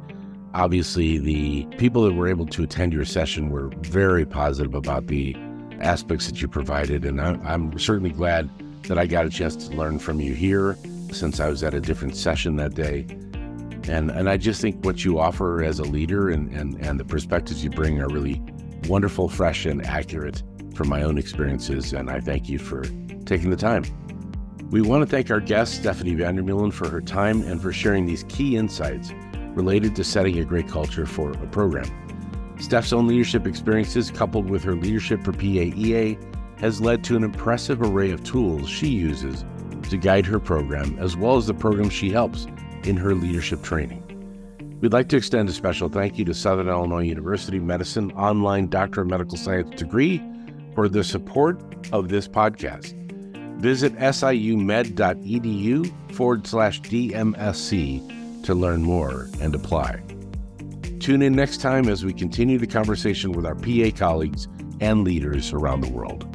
[0.55, 5.35] obviously the people that were able to attend your session were very positive about the
[5.81, 7.05] aspects that you provided.
[7.05, 8.51] And I'm, I'm certainly glad
[8.85, 10.77] that I got a chance to learn from you here
[11.13, 13.07] since I was at a different session that day.
[13.89, 17.05] And, and I just think what you offer as a leader and, and, and the
[17.05, 18.41] perspectives you bring are really
[18.89, 20.43] wonderful, fresh, and accurate
[20.75, 21.93] from my own experiences.
[21.93, 22.83] And I thank you for
[23.25, 23.85] taking the time.
[24.71, 28.25] We want to thank our guest, Stephanie VanderMeulen, for her time and for sharing these
[28.25, 29.13] key insights
[29.55, 32.02] related to setting a great culture for a program.
[32.63, 36.17] Steph's own leadership experiences, coupled with her leadership for PAEA,
[36.61, 39.45] has led to an impressive array of tools she uses
[39.91, 42.47] to guide her program, as well as the programs she helps
[42.85, 43.99] in her leadership training.
[44.81, 49.01] We'd like to extend a special thank you to Southern Illinois University Medicine online Doctor
[49.03, 50.23] of Medical Science degree
[50.77, 51.61] for the support
[51.93, 52.95] of this podcast.
[53.61, 54.53] Visit siumed.edu
[56.15, 60.01] forward slash DMSC to learn more and apply.
[61.03, 64.47] Tune in next time as we continue the conversation with our PA colleagues
[64.81, 66.32] and leaders around the world.